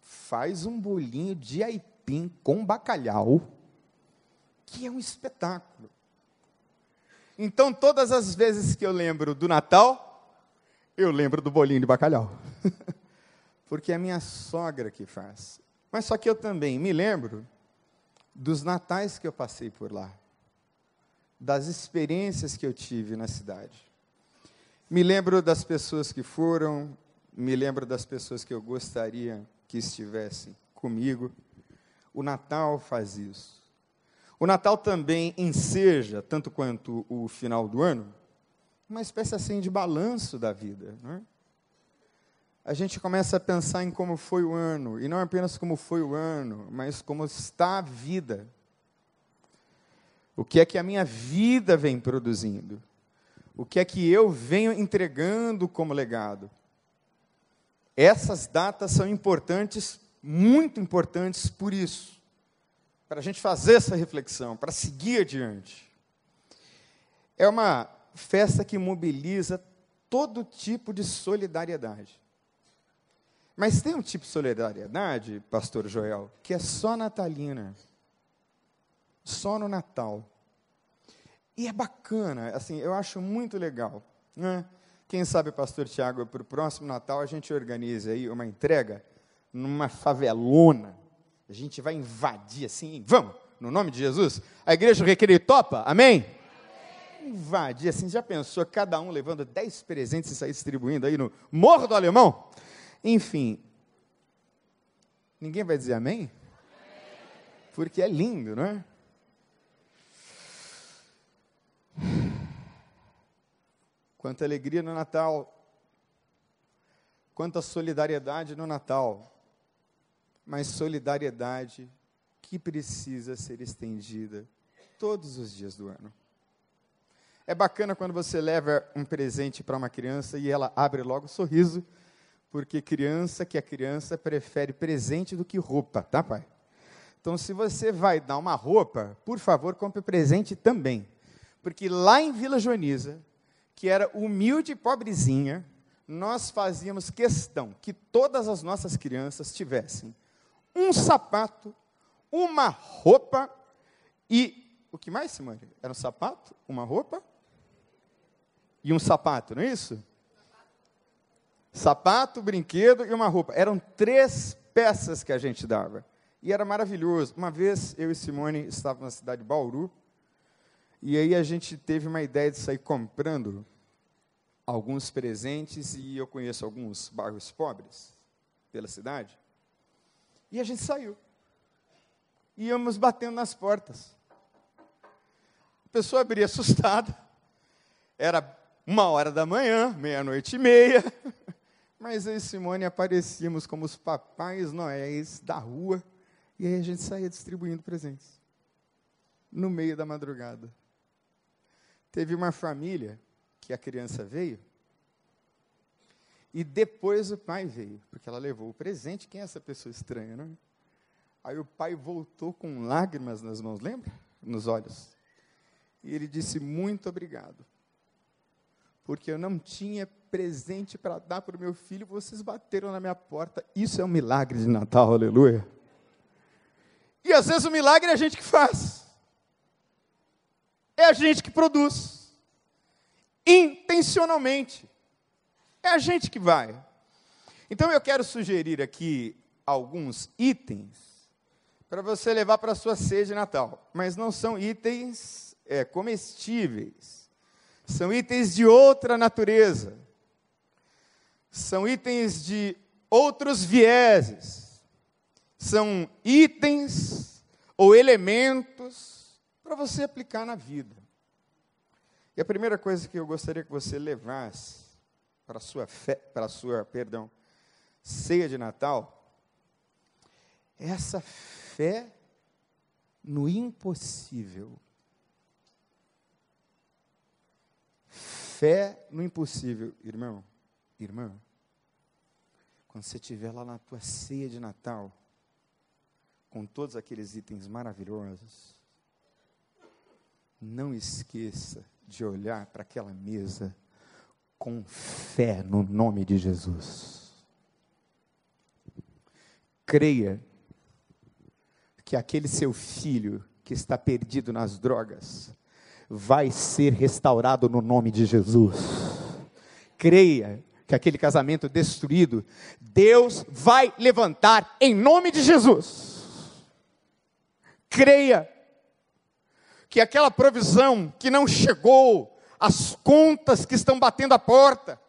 faz 0.00 0.66
um 0.66 0.80
bolinho 0.80 1.34
de 1.34 1.62
aipim 1.62 2.30
com 2.42 2.64
bacalhau, 2.64 3.40
que 4.64 4.86
é 4.86 4.90
um 4.90 4.98
espetáculo. 4.98 5.88
Então, 7.38 7.72
todas 7.72 8.10
as 8.10 8.34
vezes 8.34 8.74
que 8.74 8.84
eu 8.84 8.92
lembro 8.92 9.34
do 9.34 9.46
Natal, 9.46 10.36
eu 10.96 11.10
lembro 11.12 11.42
do 11.42 11.50
bolinho 11.50 11.80
de 11.80 11.86
bacalhau. 11.86 12.32
Porque 13.68 13.92
é 13.92 13.96
a 13.96 13.98
minha 13.98 14.20
sogra 14.20 14.90
que 14.90 15.04
faz. 15.04 15.60
Mas 15.92 16.06
só 16.06 16.16
que 16.16 16.28
eu 16.28 16.34
também 16.34 16.78
me 16.78 16.92
lembro 16.92 17.46
dos 18.34 18.62
natais 18.62 19.18
que 19.18 19.26
eu 19.26 19.32
passei 19.32 19.70
por 19.70 19.92
lá, 19.92 20.10
das 21.38 21.66
experiências 21.66 22.56
que 22.56 22.66
eu 22.66 22.72
tive 22.72 23.16
na 23.16 23.28
cidade. 23.28 23.86
Me 24.88 25.02
lembro 25.02 25.42
das 25.42 25.64
pessoas 25.64 26.12
que 26.12 26.22
foram, 26.22 26.96
me 27.36 27.54
lembro 27.54 27.84
das 27.84 28.04
pessoas 28.04 28.44
que 28.44 28.54
eu 28.54 28.62
gostaria 28.62 29.46
que 29.68 29.78
estivessem 29.78 30.56
comigo. 30.74 31.30
O 32.14 32.22
Natal 32.22 32.78
faz 32.78 33.18
isso. 33.18 33.62
O 34.40 34.46
Natal 34.46 34.76
também 34.78 35.34
enseja, 35.36 36.22
tanto 36.22 36.50
quanto 36.50 37.04
o 37.08 37.28
final 37.28 37.68
do 37.68 37.82
ano, 37.82 38.12
uma 38.88 39.02
espécie 39.02 39.34
assim 39.34 39.60
de 39.60 39.68
balanço 39.68 40.38
da 40.38 40.52
vida. 40.52 40.94
Não 41.02 41.12
é? 41.12 41.22
a 42.66 42.74
gente 42.74 42.98
começa 42.98 43.36
a 43.36 43.40
pensar 43.40 43.84
em 43.84 43.92
como 43.92 44.16
foi 44.16 44.42
o 44.42 44.52
ano, 44.52 45.00
e 45.00 45.06
não 45.06 45.20
apenas 45.20 45.56
como 45.56 45.76
foi 45.76 46.02
o 46.02 46.14
ano, 46.14 46.66
mas 46.68 47.00
como 47.00 47.24
está 47.24 47.78
a 47.78 47.80
vida. 47.80 48.44
O 50.34 50.44
que 50.44 50.58
é 50.58 50.64
que 50.64 50.76
a 50.76 50.82
minha 50.82 51.04
vida 51.04 51.76
vem 51.76 52.00
produzindo? 52.00 52.82
O 53.56 53.64
que 53.64 53.78
é 53.78 53.84
que 53.84 54.10
eu 54.10 54.28
venho 54.28 54.72
entregando 54.72 55.68
como 55.68 55.94
legado? 55.94 56.50
Essas 57.96 58.46
datas 58.46 58.90
são 58.90 59.08
importantes, 59.08 59.98
muito 60.22 60.78
importantes 60.78 61.48
por 61.48 61.72
isso, 61.72 62.20
para 63.08 63.20
a 63.20 63.22
gente 63.22 63.40
fazer 63.40 63.76
essa 63.76 63.96
reflexão, 63.96 64.56
para 64.56 64.70
seguir 64.70 65.22
adiante. 65.22 65.90
É 67.38 67.48
uma 67.48 67.88
festa 68.14 68.64
que 68.64 68.76
mobiliza 68.76 69.62
todo 70.10 70.44
tipo 70.44 70.92
de 70.92 71.04
solidariedade. 71.04 72.20
Mas 73.56 73.80
tem 73.80 73.94
um 73.94 74.02
tipo 74.02 74.24
de 74.24 74.30
solidariedade, 74.30 75.42
pastor 75.50 75.88
Joel, 75.88 76.30
que 76.42 76.52
é 76.52 76.58
só 76.58 76.96
natalina. 76.96 77.74
Só 79.24 79.58
no 79.58 79.66
Natal. 79.66 80.28
E 81.56 81.66
é 81.66 81.72
bacana, 81.72 82.50
assim, 82.50 82.78
eu 82.78 82.92
acho 82.92 83.20
muito 83.20 83.56
legal. 83.56 84.02
Né? 84.36 84.64
Quem 85.08 85.24
sabe, 85.24 85.52
pastor 85.52 85.88
Tiago, 85.88 86.26
para 86.26 86.42
o 86.42 86.44
próximo 86.44 86.88
Natal 86.88 87.20
a 87.20 87.26
gente 87.26 87.54
organiza 87.54 88.10
aí 88.10 88.28
uma 88.28 88.44
entrega 88.44 89.04
numa 89.52 89.88
favelona. 89.88 90.98
A 91.48 91.52
gente 91.52 91.80
vai 91.80 91.94
invadir 91.94 92.66
assim, 92.66 93.04
vamos, 93.06 93.36
no 93.60 93.70
nome 93.70 93.92
de 93.92 93.98
Jesus. 93.98 94.42
A 94.64 94.74
igreja 94.74 95.04
requerer 95.04 95.38
topa, 95.46 95.84
amém? 95.86 96.26
amém? 97.20 97.34
Invadir 97.34 97.88
assim, 97.88 98.08
já 98.08 98.20
pensou, 98.20 98.66
cada 98.66 99.00
um 99.00 99.10
levando 99.10 99.44
dez 99.44 99.80
presentes 99.80 100.32
e 100.32 100.34
sair 100.34 100.50
distribuindo 100.50 101.06
aí 101.06 101.16
no 101.16 101.30
Morro 101.52 101.86
do 101.86 101.94
Alemão? 101.94 102.50
Enfim, 103.04 103.60
ninguém 105.40 105.62
vai 105.62 105.78
dizer 105.78 105.94
amém? 105.94 106.28
Porque 107.72 108.02
é 108.02 108.08
lindo, 108.08 108.56
não 108.56 108.64
é? 108.64 108.84
Quanta 114.26 114.44
alegria 114.44 114.82
no 114.82 114.92
Natal, 114.92 115.56
quanta 117.32 117.62
solidariedade 117.62 118.56
no 118.56 118.66
Natal, 118.66 119.40
mas 120.44 120.66
solidariedade 120.66 121.88
que 122.42 122.58
precisa 122.58 123.36
ser 123.36 123.60
estendida 123.60 124.44
todos 124.98 125.38
os 125.38 125.54
dias 125.54 125.76
do 125.76 125.86
ano. 125.86 126.12
É 127.46 127.54
bacana 127.54 127.94
quando 127.94 128.12
você 128.12 128.40
leva 128.40 128.84
um 128.96 129.04
presente 129.04 129.62
para 129.62 129.76
uma 129.76 129.88
criança 129.88 130.36
e 130.36 130.50
ela 130.50 130.72
abre 130.74 131.04
logo 131.04 131.22
o 131.22 131.24
um 131.26 131.28
sorriso 131.28 131.86
porque 132.50 132.82
criança 132.82 133.46
que 133.46 133.56
é 133.56 133.62
criança 133.62 134.18
prefere 134.18 134.72
presente 134.72 135.36
do 135.36 135.44
que 135.44 135.56
roupa, 135.56 136.02
tá, 136.02 136.20
pai? 136.20 136.44
Então, 137.20 137.38
se 137.38 137.52
você 137.52 137.92
vai 137.92 138.18
dar 138.18 138.38
uma 138.38 138.56
roupa, 138.56 139.16
por 139.24 139.38
favor, 139.38 139.76
compre 139.76 140.02
presente 140.02 140.56
também. 140.56 141.08
Porque 141.62 141.88
lá 141.88 142.20
em 142.20 142.32
Vila 142.32 142.58
Joaniza, 142.58 143.24
que 143.76 143.88
era 143.88 144.10
humilde 144.14 144.72
e 144.72 144.76
pobrezinha, 144.76 145.64
nós 146.08 146.50
fazíamos 146.50 147.10
questão 147.10 147.74
que 147.80 147.92
todas 147.92 148.48
as 148.48 148.62
nossas 148.62 148.96
crianças 148.96 149.52
tivessem 149.54 150.14
um 150.74 150.92
sapato, 150.92 151.74
uma 152.32 152.68
roupa 152.68 153.50
e. 154.28 154.64
O 154.90 154.98
que 154.98 155.10
mais, 155.10 155.30
Simone? 155.30 155.60
Era 155.82 155.90
um 155.90 155.94
sapato, 155.94 156.56
uma 156.66 156.82
roupa 156.82 157.22
e 158.82 158.92
um 158.92 158.98
sapato, 158.98 159.54
não 159.54 159.62
é 159.62 159.66
isso? 159.66 160.02
Sapato, 161.70 162.40
brinquedo 162.40 163.04
e 163.04 163.12
uma 163.12 163.28
roupa. 163.28 163.52
Eram 163.52 163.78
três 163.78 164.56
peças 164.72 165.22
que 165.22 165.32
a 165.32 165.38
gente 165.38 165.66
dava. 165.66 166.04
E 166.42 166.52
era 166.52 166.64
maravilhoso. 166.64 167.34
Uma 167.36 167.50
vez 167.50 167.94
eu 167.98 168.10
e 168.10 168.14
Simone 168.14 168.66
estávamos 168.66 169.04
na 169.04 169.10
cidade 169.10 169.42
de 169.42 169.48
Bauru, 169.48 169.90
e 171.02 171.16
aí 171.16 171.34
a 171.34 171.42
gente 171.42 171.76
teve 171.76 172.08
uma 172.08 172.22
ideia 172.22 172.50
de 172.50 172.58
sair 172.58 172.78
comprando 172.78 173.64
alguns 174.66 175.10
presentes, 175.10 175.94
e 175.94 176.16
eu 176.16 176.26
conheço 176.26 176.64
alguns 176.64 177.08
bairros 177.08 177.52
pobres 177.52 178.12
pela 178.72 178.88
cidade. 178.88 179.38
E 180.50 180.58
a 180.58 180.64
gente 180.64 180.82
saiu. 180.82 181.16
Íamos 182.56 182.96
batendo 182.96 183.34
nas 183.34 183.54
portas. 183.54 184.16
A 185.84 185.88
pessoa 185.92 186.22
abria 186.22 186.46
assustada. 186.46 187.16
Era 188.18 188.58
uma 188.86 189.08
hora 189.08 189.30
da 189.30 189.46
manhã, 189.46 189.92
meia-noite 189.92 190.56
e 190.56 190.58
meia. 190.58 191.04
Mas 191.98 192.26
eu 192.26 192.36
e 192.36 192.40
Simone 192.40 192.84
aparecíamos 192.84 193.66
como 193.66 193.84
os 193.84 193.96
papais 193.96 194.72
noéis 194.72 195.40
da 195.40 195.58
rua, 195.58 196.02
e 196.58 196.66
aí 196.66 196.74
a 196.74 196.82
gente 196.82 197.02
saía 197.02 197.28
distribuindo 197.28 197.82
presentes. 197.82 198.40
No 199.50 199.70
meio 199.70 199.96
da 199.96 200.04
madrugada. 200.04 200.72
Teve 202.16 202.34
uma 202.34 202.50
família 202.50 203.20
que 203.60 203.74
a 203.74 203.78
criança 203.78 204.24
veio, 204.24 204.58
e 206.54 206.64
depois 206.64 207.30
o 207.30 207.36
pai 207.36 207.66
veio, 207.66 208.00
porque 208.10 208.26
ela 208.26 208.38
levou 208.38 208.70
o 208.70 208.72
presente. 208.72 209.28
Quem 209.28 209.42
é 209.42 209.44
essa 209.44 209.60
pessoa 209.60 209.90
estranha, 209.90 210.34
não 210.34 210.44
é? 210.44 210.48
Aí 211.44 211.58
o 211.58 211.64
pai 211.66 211.94
voltou 211.94 212.54
com 212.54 212.86
lágrimas 212.86 213.42
nas 213.42 213.60
mãos, 213.60 213.80
lembra? 213.80 214.10
Nos 214.42 214.66
olhos. 214.66 215.10
E 216.02 216.14
ele 216.14 216.26
disse: 216.26 216.58
Muito 216.58 217.10
obrigado 217.10 217.66
porque 219.04 219.30
eu 219.30 219.38
não 219.38 219.56
tinha 219.56 220.06
presente 220.30 220.98
para 220.98 221.20
dar 221.20 221.40
para 221.40 221.56
o 221.56 221.60
meu 221.60 221.72
filho, 221.72 222.04
vocês 222.04 222.42
bateram 222.42 222.90
na 222.90 222.98
minha 222.98 223.14
porta. 223.14 223.64
Isso 223.74 224.00
é 224.00 224.04
um 224.04 224.08
milagre 224.08 224.58
de 224.58 224.66
Natal, 224.66 225.12
aleluia. 225.12 225.66
E 227.24 227.32
às 227.32 227.46
vezes 227.46 227.64
o 227.64 227.70
milagre 227.70 228.10
é 228.10 228.12
a 228.12 228.16
gente 228.16 228.36
que 228.36 228.42
faz, 228.42 229.05
é 230.96 231.04
a 231.04 231.12
gente 231.12 231.42
que 231.42 231.50
produz, 231.50 232.32
intencionalmente, 233.46 234.88
é 235.82 235.88
a 235.88 235.98
gente 235.98 236.30
que 236.30 236.38
vai. 236.38 236.74
Então 237.70 237.92
eu 237.92 238.00
quero 238.00 238.24
sugerir 238.24 238.80
aqui 238.80 239.36
alguns 239.66 240.30
itens 240.38 240.96
para 241.88 242.02
você 242.02 242.32
levar 242.32 242.58
para 242.58 242.72
a 242.72 242.76
sua 242.76 242.96
ceia 242.96 243.24
de 243.24 243.34
Natal, 243.34 243.90
mas 243.92 244.16
não 244.16 244.32
são 244.32 244.58
itens 244.58 245.54
é, 245.66 245.84
comestíveis, 245.84 247.28
são 247.84 248.12
itens 248.12 248.54
de 248.54 248.64
outra 248.66 249.18
natureza, 249.18 249.96
são 251.50 251.86
itens 251.86 252.44
de 252.44 252.76
outros 253.08 253.64
vieses, 253.64 254.80
são 255.58 256.08
itens 256.24 257.42
ou 257.76 257.94
elementos 257.94 259.15
para 259.66 259.74
você 259.74 260.04
aplicar 260.04 260.46
na 260.46 260.54
vida. 260.54 260.96
E 262.36 262.40
a 262.40 262.44
primeira 262.44 262.78
coisa 262.78 263.08
que 263.08 263.18
eu 263.18 263.26
gostaria 263.26 263.64
que 263.64 263.70
você 263.70 263.98
levasse 263.98 264.84
para 265.44 265.58
a 265.58 265.60
sua 265.60 265.86
fé, 265.86 266.14
para 266.14 266.46
a 266.46 266.48
sua, 266.48 266.84
perdão, 266.84 267.30
ceia 268.02 268.48
de 268.48 268.56
Natal, 268.56 269.34
é 270.78 270.88
essa 270.88 271.20
fé 271.20 272.14
no 273.24 273.48
impossível. 273.48 274.78
Fé 278.06 279.04
no 279.10 279.22
impossível, 279.22 279.94
irmão, 280.04 280.44
irmã. 281.00 281.34
Quando 282.86 283.02
você 283.02 283.16
estiver 283.16 283.50
lá 283.50 283.64
na 283.64 283.78
tua 283.78 284.00
ceia 284.00 284.48
de 284.48 284.60
Natal, 284.60 285.12
com 286.48 286.64
todos 286.64 286.96
aqueles 286.96 287.34
itens 287.34 287.66
maravilhosos, 287.66 288.75
não 290.66 290.92
esqueça 290.92 291.84
de 292.06 292.24
olhar 292.24 292.66
para 292.66 292.82
aquela 292.82 293.12
mesa 293.12 293.74
com 294.58 294.82
fé 294.84 295.62
no 295.62 295.82
nome 295.82 296.24
de 296.24 296.36
Jesus. 296.36 297.32
Creia 299.84 300.40
que 302.04 302.16
aquele 302.16 302.48
seu 302.48 302.72
filho 302.72 303.44
que 303.64 303.74
está 303.74 303.96
perdido 303.96 304.52
nas 304.52 304.78
drogas 304.78 305.54
vai 306.08 306.50
ser 306.50 306.92
restaurado 306.92 307.68
no 307.68 307.80
nome 307.80 308.10
de 308.10 308.26
Jesus. 308.26 308.76
Creia 309.98 310.64
que 310.86 310.94
aquele 310.94 311.18
casamento 311.18 311.68
destruído, 311.68 312.44
Deus 312.80 313.44
vai 313.48 313.92
levantar 313.98 314.76
em 314.80 314.94
nome 314.94 315.32
de 315.32 315.42
Jesus. 315.42 316.64
Creia 317.90 318.48
que 319.88 320.00
aquela 320.00 320.30
provisão 320.30 321.12
que 321.18 321.30
não 321.30 321.46
chegou, 321.46 322.38
as 322.58 322.96
contas 323.02 323.64
que 323.64 323.74
estão 323.74 323.98
batendo 323.98 324.34
a 324.34 324.38
porta, 324.38 325.00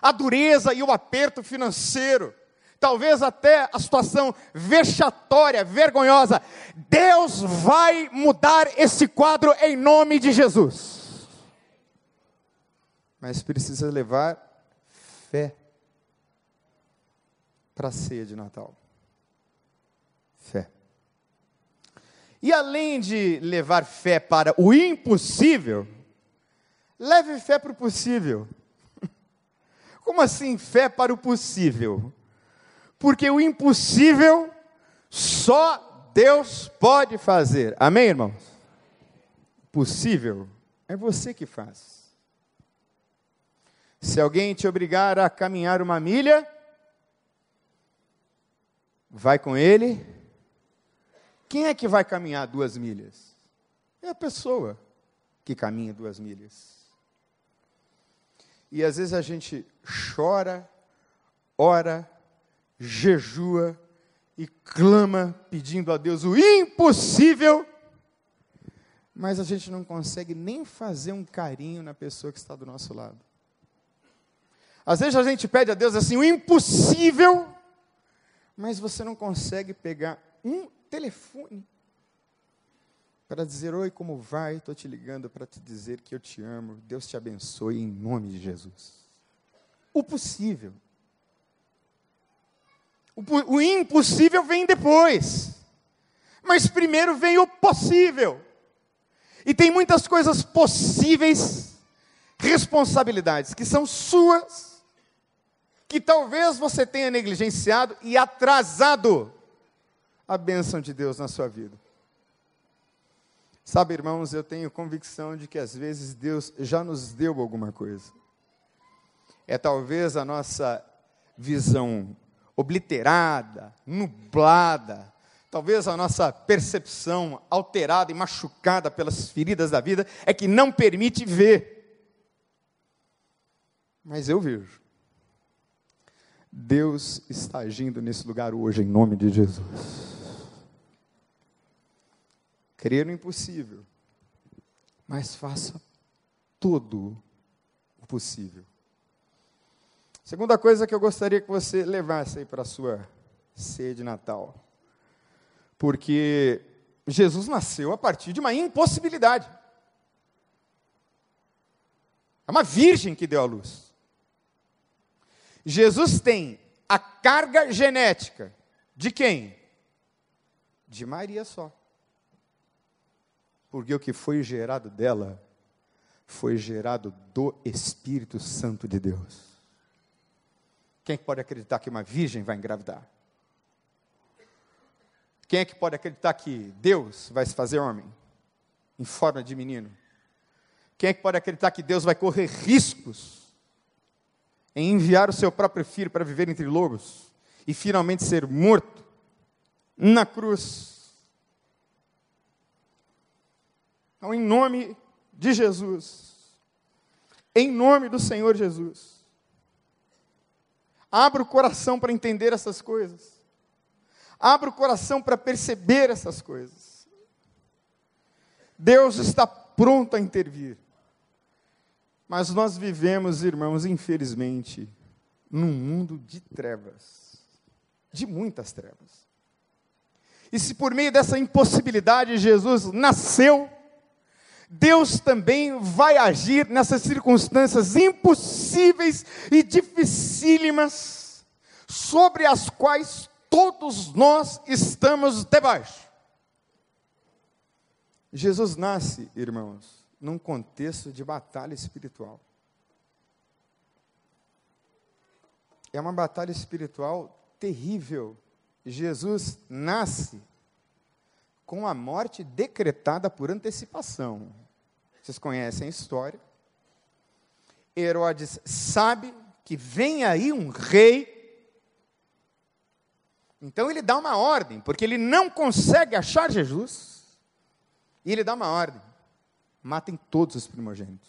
a 0.00 0.12
dureza 0.12 0.72
e 0.72 0.82
o 0.82 0.90
aperto 0.90 1.42
financeiro, 1.42 2.34
talvez 2.78 3.22
até 3.22 3.68
a 3.72 3.78
situação 3.78 4.34
vexatória, 4.54 5.64
vergonhosa, 5.64 6.40
Deus 6.88 7.40
vai 7.40 8.08
mudar 8.12 8.68
esse 8.78 9.08
quadro 9.08 9.52
em 9.60 9.76
nome 9.76 10.18
de 10.18 10.32
Jesus. 10.32 11.28
Mas 13.20 13.42
precisa 13.42 13.90
levar 13.90 14.38
fé 15.30 15.54
para 17.74 17.88
a 17.88 17.92
ceia 17.92 18.24
de 18.24 18.36
Natal. 18.36 18.74
Fé. 20.36 20.70
E 22.40 22.52
além 22.52 23.00
de 23.00 23.40
levar 23.40 23.84
fé 23.84 24.20
para 24.20 24.54
o 24.56 24.72
impossível, 24.72 25.86
leve 26.98 27.38
fé 27.40 27.58
para 27.58 27.72
o 27.72 27.74
possível. 27.74 28.46
Como 30.04 30.20
assim 30.20 30.56
fé 30.56 30.88
para 30.88 31.12
o 31.12 31.16
possível? 31.16 32.12
Porque 32.98 33.28
o 33.28 33.40
impossível 33.40 34.50
só 35.10 36.10
Deus 36.14 36.68
pode 36.80 37.18
fazer. 37.18 37.76
Amém, 37.78 38.08
irmãos? 38.08 38.42
Possível 39.70 40.48
é 40.86 40.96
você 40.96 41.34
que 41.34 41.46
faz. 41.46 41.98
Se 44.00 44.20
alguém 44.20 44.54
te 44.54 44.66
obrigar 44.66 45.18
a 45.18 45.28
caminhar 45.28 45.82
uma 45.82 45.98
milha, 45.98 46.46
vai 49.10 49.38
com 49.38 49.56
ele. 49.56 50.04
Quem 51.48 51.66
é 51.66 51.74
que 51.74 51.88
vai 51.88 52.04
caminhar 52.04 52.46
duas 52.46 52.76
milhas? 52.76 53.36
É 54.02 54.08
a 54.10 54.14
pessoa 54.14 54.78
que 55.44 55.54
caminha 55.54 55.94
duas 55.94 56.18
milhas. 56.18 56.76
E 58.70 58.84
às 58.84 58.98
vezes 58.98 59.14
a 59.14 59.22
gente 59.22 59.66
chora, 60.14 60.68
ora, 61.56 62.08
jejua 62.78 63.78
e 64.36 64.46
clama 64.46 65.34
pedindo 65.50 65.90
a 65.90 65.96
Deus 65.96 66.22
o 66.22 66.36
impossível, 66.36 67.66
mas 69.14 69.40
a 69.40 69.44
gente 69.44 69.70
não 69.70 69.82
consegue 69.82 70.34
nem 70.34 70.64
fazer 70.64 71.12
um 71.12 71.24
carinho 71.24 71.82
na 71.82 71.94
pessoa 71.94 72.32
que 72.32 72.38
está 72.38 72.54
do 72.54 72.66
nosso 72.66 72.92
lado. 72.92 73.18
Às 74.84 75.00
vezes 75.00 75.16
a 75.16 75.22
gente 75.22 75.48
pede 75.48 75.70
a 75.70 75.74
Deus 75.74 75.94
assim, 75.94 76.16
o 76.16 76.22
impossível, 76.22 77.48
mas 78.56 78.78
você 78.78 79.02
não 79.02 79.14
consegue 79.14 79.74
pegar 79.74 80.22
um 80.44 80.68
telefone 80.88 81.66
para 83.28 83.44
dizer: 83.44 83.74
Oi, 83.74 83.90
como 83.90 84.18
vai? 84.18 84.56
Estou 84.56 84.74
te 84.74 84.88
ligando 84.88 85.28
para 85.28 85.46
te 85.46 85.60
dizer 85.60 86.00
que 86.00 86.14
eu 86.14 86.18
te 86.18 86.42
amo. 86.42 86.76
Deus 86.86 87.06
te 87.06 87.16
abençoe 87.16 87.78
em 87.78 87.86
nome 87.86 88.30
de 88.30 88.38
Jesus. 88.38 88.94
O 89.92 90.02
possível. 90.02 90.72
O, 93.14 93.54
o 93.54 93.60
impossível 93.60 94.42
vem 94.44 94.64
depois. 94.64 95.56
Mas 96.42 96.66
primeiro 96.66 97.16
vem 97.16 97.38
o 97.38 97.46
possível. 97.46 98.40
E 99.44 99.52
tem 99.52 99.70
muitas 99.70 100.06
coisas 100.06 100.42
possíveis, 100.42 101.76
responsabilidades 102.38 103.54
que 103.54 103.64
são 103.64 103.86
suas 103.86 104.82
que 105.88 106.00
talvez 106.00 106.58
você 106.58 106.84
tenha 106.84 107.10
negligenciado 107.10 107.96
e 108.02 108.16
atrasado 108.16 109.32
a 110.28 110.36
bênção 110.36 110.80
de 110.80 110.92
Deus 110.92 111.18
na 111.18 111.26
sua 111.26 111.48
vida. 111.48 111.74
Sabe, 113.64 113.94
irmãos, 113.94 114.34
eu 114.34 114.44
tenho 114.44 114.70
convicção 114.70 115.36
de 115.36 115.48
que 115.48 115.58
às 115.58 115.74
vezes 115.74 116.14
Deus 116.14 116.52
já 116.58 116.84
nos 116.84 117.12
deu 117.12 117.40
alguma 117.40 117.72
coisa. 117.72 118.12
É 119.46 119.56
talvez 119.56 120.16
a 120.16 120.24
nossa 120.24 120.84
visão 121.36 122.14
obliterada, 122.54 123.74
nublada, 123.86 125.12
talvez 125.50 125.88
a 125.88 125.96
nossa 125.96 126.32
percepção 126.32 127.40
alterada 127.48 128.10
e 128.10 128.14
machucada 128.14 128.90
pelas 128.90 129.30
feridas 129.30 129.70
da 129.70 129.80
vida 129.80 130.06
é 130.26 130.34
que 130.34 130.48
não 130.48 130.70
permite 130.70 131.24
ver. 131.24 131.78
Mas 134.04 134.28
eu 134.28 134.40
vejo. 134.40 134.80
Deus 136.50 137.22
está 137.28 137.58
agindo 137.60 138.02
nesse 138.02 138.26
lugar 138.26 138.54
hoje, 138.54 138.82
em 138.82 138.86
nome 138.86 139.14
de 139.14 139.28
Jesus. 139.28 140.17
Crer 142.78 143.04
no 143.04 143.12
impossível, 143.12 143.84
mas 145.06 145.34
faça 145.34 145.82
tudo 146.60 147.20
o 148.00 148.06
possível. 148.06 148.64
Segunda 150.24 150.56
coisa 150.56 150.86
que 150.86 150.94
eu 150.94 151.00
gostaria 151.00 151.40
que 151.40 151.48
você 151.48 151.84
levasse 151.84 152.38
aí 152.38 152.44
para 152.44 152.62
a 152.62 152.64
sua 152.64 153.06
ceia 153.52 153.94
de 153.94 154.04
Natal. 154.04 154.54
Porque 155.76 156.60
Jesus 157.04 157.48
nasceu 157.48 157.92
a 157.92 157.98
partir 157.98 158.32
de 158.32 158.38
uma 158.38 158.54
impossibilidade. 158.54 159.50
É 162.46 162.50
uma 162.50 162.62
virgem 162.62 163.14
que 163.14 163.26
deu 163.26 163.40
a 163.40 163.44
luz. 163.44 163.92
Jesus 165.64 166.20
tem 166.20 166.60
a 166.88 166.98
carga 166.98 167.72
genética 167.72 168.54
de 168.94 169.10
quem? 169.10 169.58
De 170.86 171.04
Maria 171.04 171.44
só. 171.44 171.76
Porque 173.70 173.94
o 173.94 174.00
que 174.00 174.12
foi 174.12 174.42
gerado 174.42 174.90
dela 174.90 175.42
foi 176.26 176.56
gerado 176.56 177.14
do 177.32 177.54
Espírito 177.64 178.38
Santo 178.38 178.86
de 178.86 178.98
Deus. 178.98 179.48
Quem 181.04 181.16
pode 181.16 181.40
acreditar 181.40 181.78
que 181.78 181.88
uma 181.88 182.02
virgem 182.02 182.42
vai 182.42 182.56
engravidar? 182.56 183.06
Quem 185.46 185.60
é 185.60 185.64
que 185.64 185.74
pode 185.74 185.96
acreditar 185.96 186.34
que 186.34 186.72
Deus 186.80 187.30
vai 187.32 187.46
se 187.46 187.54
fazer 187.54 187.78
homem 187.78 188.04
em 188.98 189.04
forma 189.04 189.42
de 189.42 189.54
menino? 189.56 189.90
Quem 190.98 191.10
é 191.10 191.14
que 191.14 191.22
pode 191.22 191.38
acreditar 191.38 191.70
que 191.70 191.82
Deus 191.82 192.04
vai 192.04 192.14
correr 192.14 192.46
riscos 192.46 193.48
em 194.78 194.92
enviar 194.92 195.28
o 195.28 195.32
seu 195.32 195.50
próprio 195.50 195.84
filho 195.84 196.08
para 196.08 196.24
viver 196.24 196.48
entre 196.48 196.64
lobos 196.64 197.32
e 197.66 197.74
finalmente 197.74 198.24
ser 198.24 198.46
morto 198.46 199.04
na 199.96 200.24
cruz. 200.24 200.97
Então, 204.18 204.34
em 204.34 204.40
nome 204.40 204.96
de 205.32 205.54
Jesus, 205.54 206.34
em 207.54 207.70
nome 207.70 208.08
do 208.08 208.18
Senhor 208.18 208.54
Jesus, 208.56 209.18
Abra 211.10 211.42
o 211.42 211.46
coração 211.46 211.98
para 211.98 212.12
entender 212.12 212.52
essas 212.52 212.82
coisas. 212.82 213.40
Abra 214.38 214.68
o 214.68 214.72
coração 214.72 215.22
para 215.22 215.36
perceber 215.36 216.10
essas 216.10 216.42
coisas. 216.42 217.08
Deus 218.78 219.16
está 219.16 219.46
pronto 219.46 220.14
a 220.14 220.20
intervir. 220.20 220.76
Mas 222.28 222.50
nós 222.50 222.76
vivemos, 222.76 223.42
irmãos, 223.42 223.86
infelizmente, 223.86 224.88
num 225.50 225.72
mundo 225.72 226.18
de 226.18 226.40
trevas, 226.40 227.38
de 228.12 228.26
muitas 228.26 228.70
trevas. 228.70 229.26
E 230.52 230.58
se 230.58 230.74
por 230.74 230.94
meio 230.94 231.10
dessa 231.10 231.38
impossibilidade 231.38 232.36
Jesus 232.36 232.84
nasceu, 232.92 233.68
Deus 234.70 235.18
também 235.18 235.78
vai 235.80 236.18
agir 236.18 236.68
nessas 236.68 237.02
circunstâncias 237.02 237.96
impossíveis 237.96 239.24
e 239.50 239.62
dificílimas, 239.62 241.46
sobre 241.86 242.44
as 242.44 242.68
quais 242.68 243.30
todos 243.48 244.12
nós 244.12 244.60
estamos 244.66 245.44
debaixo. 245.44 246.06
Jesus 248.30 248.76
nasce, 248.76 249.30
irmãos, 249.34 250.04
num 250.20 250.38
contexto 250.38 251.10
de 251.10 251.24
batalha 251.24 251.72
espiritual. 251.72 252.38
É 255.90 255.98
uma 255.98 256.12
batalha 256.12 256.52
espiritual 256.52 257.34
terrível. 257.58 258.36
Jesus 258.84 259.58
nasce 259.68 260.42
com 261.68 261.86
a 261.86 261.92
morte 261.92 262.42
decretada 262.42 263.28
por 263.28 263.50
antecipação. 263.50 264.50
Vocês 265.22 265.38
conhecem 265.38 265.86
a 265.86 265.90
história. 265.90 266.40
Herodes 267.94 268.58
sabe 268.64 269.34
que 269.66 269.76
vem 269.76 270.24
aí 270.24 270.50
um 270.50 270.70
rei. 270.70 271.68
Então 273.60 273.90
ele 273.90 274.00
dá 274.00 274.16
uma 274.16 274.38
ordem, 274.38 274.80
porque 274.80 275.04
ele 275.04 275.18
não 275.18 275.50
consegue 275.50 276.16
achar 276.16 276.50
Jesus. 276.50 277.38
E 278.24 278.32
ele 278.32 278.42
dá 278.42 278.54
uma 278.54 278.68
ordem: 278.68 279.02
matem 279.82 280.18
todos 280.30 280.56
os 280.56 280.66
primogênitos. 280.66 281.28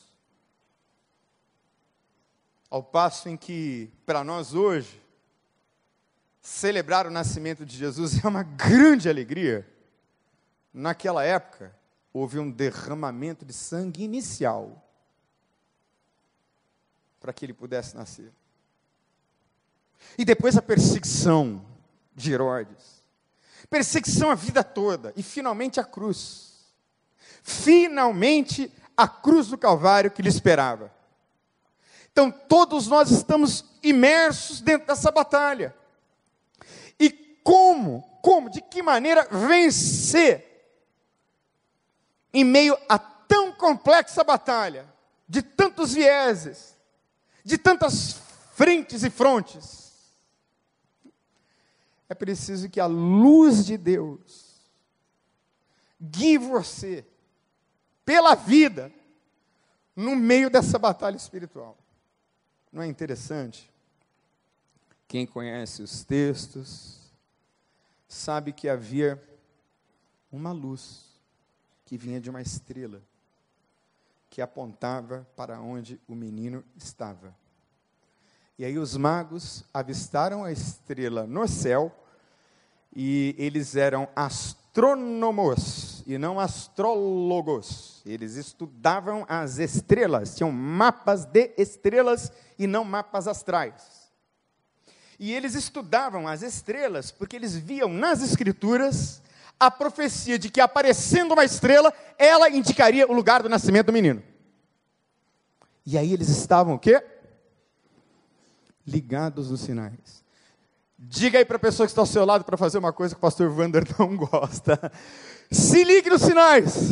Ao 2.69 2.81
passo 2.81 3.27
em 3.27 3.35
que, 3.35 3.91
para 4.05 4.23
nós 4.23 4.53
hoje, 4.53 5.03
celebrar 6.41 7.05
o 7.05 7.11
nascimento 7.11 7.65
de 7.65 7.75
Jesus 7.75 8.23
é 8.23 8.25
uma 8.25 8.43
grande 8.43 9.09
alegria 9.09 9.78
naquela 10.73 11.23
época, 11.23 11.75
houve 12.13 12.39
um 12.39 12.49
derramamento 12.49 13.45
de 13.45 13.53
sangue 13.53 14.03
inicial 14.03 14.83
para 17.19 17.33
que 17.33 17.45
ele 17.45 17.53
pudesse 17.53 17.95
nascer. 17.95 18.31
E 20.17 20.23
depois 20.23 20.57
a 20.57 20.61
perseguição 20.61 21.65
de 22.15 22.31
Herodes. 22.31 23.03
Perseguição 23.69 24.31
a 24.31 24.35
vida 24.35 24.63
toda. 24.63 25.13
E 25.15 25.21
finalmente 25.21 25.79
a 25.79 25.83
cruz. 25.83 26.73
Finalmente 27.43 28.71
a 28.95 29.07
cruz 29.07 29.47
do 29.47 29.57
Calvário 29.57 30.11
que 30.11 30.21
lhe 30.21 30.29
esperava. 30.29 30.91
Então 32.11 32.31
todos 32.31 32.87
nós 32.87 33.11
estamos 33.11 33.65
imersos 33.83 34.61
dentro 34.61 34.87
dessa 34.87 35.11
batalha. 35.11 35.75
E 36.99 37.09
como, 37.43 38.01
como, 38.21 38.49
de 38.49 38.61
que 38.61 38.81
maneira 38.81 39.27
vencer 39.29 40.48
em 42.33 42.43
meio 42.43 42.77
a 42.87 42.97
tão 42.97 43.51
complexa 43.51 44.23
batalha, 44.23 44.85
de 45.27 45.41
tantos 45.41 45.93
vieses, 45.93 46.75
de 47.43 47.57
tantas 47.57 48.19
frentes 48.53 49.03
e 49.03 49.09
frontes, 49.09 49.89
é 52.09 52.15
preciso 52.15 52.67
que 52.69 52.79
a 52.79 52.87
luz 52.87 53.65
de 53.65 53.77
Deus 53.77 54.49
guie 56.01 56.39
você 56.39 57.05
pela 58.03 58.33
vida 58.33 58.91
no 59.95 60.15
meio 60.15 60.49
dessa 60.49 60.79
batalha 60.79 61.15
espiritual. 61.15 61.77
Não 62.71 62.81
é 62.81 62.87
interessante? 62.87 63.69
Quem 65.07 65.27
conhece 65.27 65.83
os 65.83 66.03
textos 66.03 66.99
sabe 68.07 68.53
que 68.53 68.67
havia 68.67 69.21
uma 70.31 70.51
luz 70.51 71.08
que 71.89 71.97
vinha 71.97 72.21
de 72.21 72.29
uma 72.29 72.39
estrela 72.39 73.01
que 74.29 74.43
apontava 74.43 75.27
para 75.35 75.59
onde 75.59 75.99
o 76.07 76.13
menino 76.13 76.63
estava. 76.77 77.35
E 78.59 78.63
aí 78.63 78.77
os 78.77 78.95
magos 78.95 79.63
avistaram 79.73 80.43
a 80.43 80.51
estrela 80.51 81.25
no 81.25 81.47
céu 81.47 81.91
e 82.95 83.33
eles 83.39 83.75
eram 83.75 84.07
astrônomos 84.15 86.03
e 86.05 86.19
não 86.19 86.39
astrólogos. 86.39 88.03
Eles 88.05 88.35
estudavam 88.35 89.25
as 89.27 89.57
estrelas, 89.57 90.35
tinham 90.35 90.51
mapas 90.51 91.25
de 91.25 91.55
estrelas 91.57 92.31
e 92.59 92.67
não 92.67 92.83
mapas 92.83 93.27
astrais. 93.27 94.11
E 95.17 95.33
eles 95.33 95.55
estudavam 95.55 96.27
as 96.27 96.43
estrelas 96.43 97.09
porque 97.09 97.35
eles 97.35 97.55
viam 97.55 97.89
nas 97.89 98.21
escrituras 98.21 99.23
a 99.59 99.69
profecia 99.69 100.39
de 100.39 100.49
que 100.49 100.61
aparecendo 100.61 101.33
uma 101.33 101.43
estrela, 101.43 101.93
ela 102.17 102.49
indicaria 102.49 103.05
o 103.09 103.13
lugar 103.13 103.43
do 103.43 103.49
nascimento 103.49 103.87
do 103.87 103.93
menino. 103.93 104.23
E 105.85 105.97
aí 105.97 106.13
eles 106.13 106.29
estavam 106.29 106.75
o 106.75 106.79
quê? 106.79 107.03
Ligados 108.87 109.51
nos 109.51 109.61
sinais. 109.61 110.23
Diga 110.97 111.39
aí 111.39 111.45
para 111.45 111.57
a 111.57 111.59
pessoa 111.59 111.87
que 111.87 111.91
está 111.91 112.01
ao 112.01 112.05
seu 112.05 112.25
lado 112.25 112.43
para 112.43 112.57
fazer 112.57 112.77
uma 112.77 112.93
coisa 112.93 113.15
que 113.15 113.19
o 113.19 113.21
pastor 113.21 113.49
Wander 113.49 113.83
não 113.97 114.15
gosta. 114.15 114.91
Se 115.51 115.83
ligue 115.83 116.09
nos 116.09 116.21
sinais. 116.21 116.91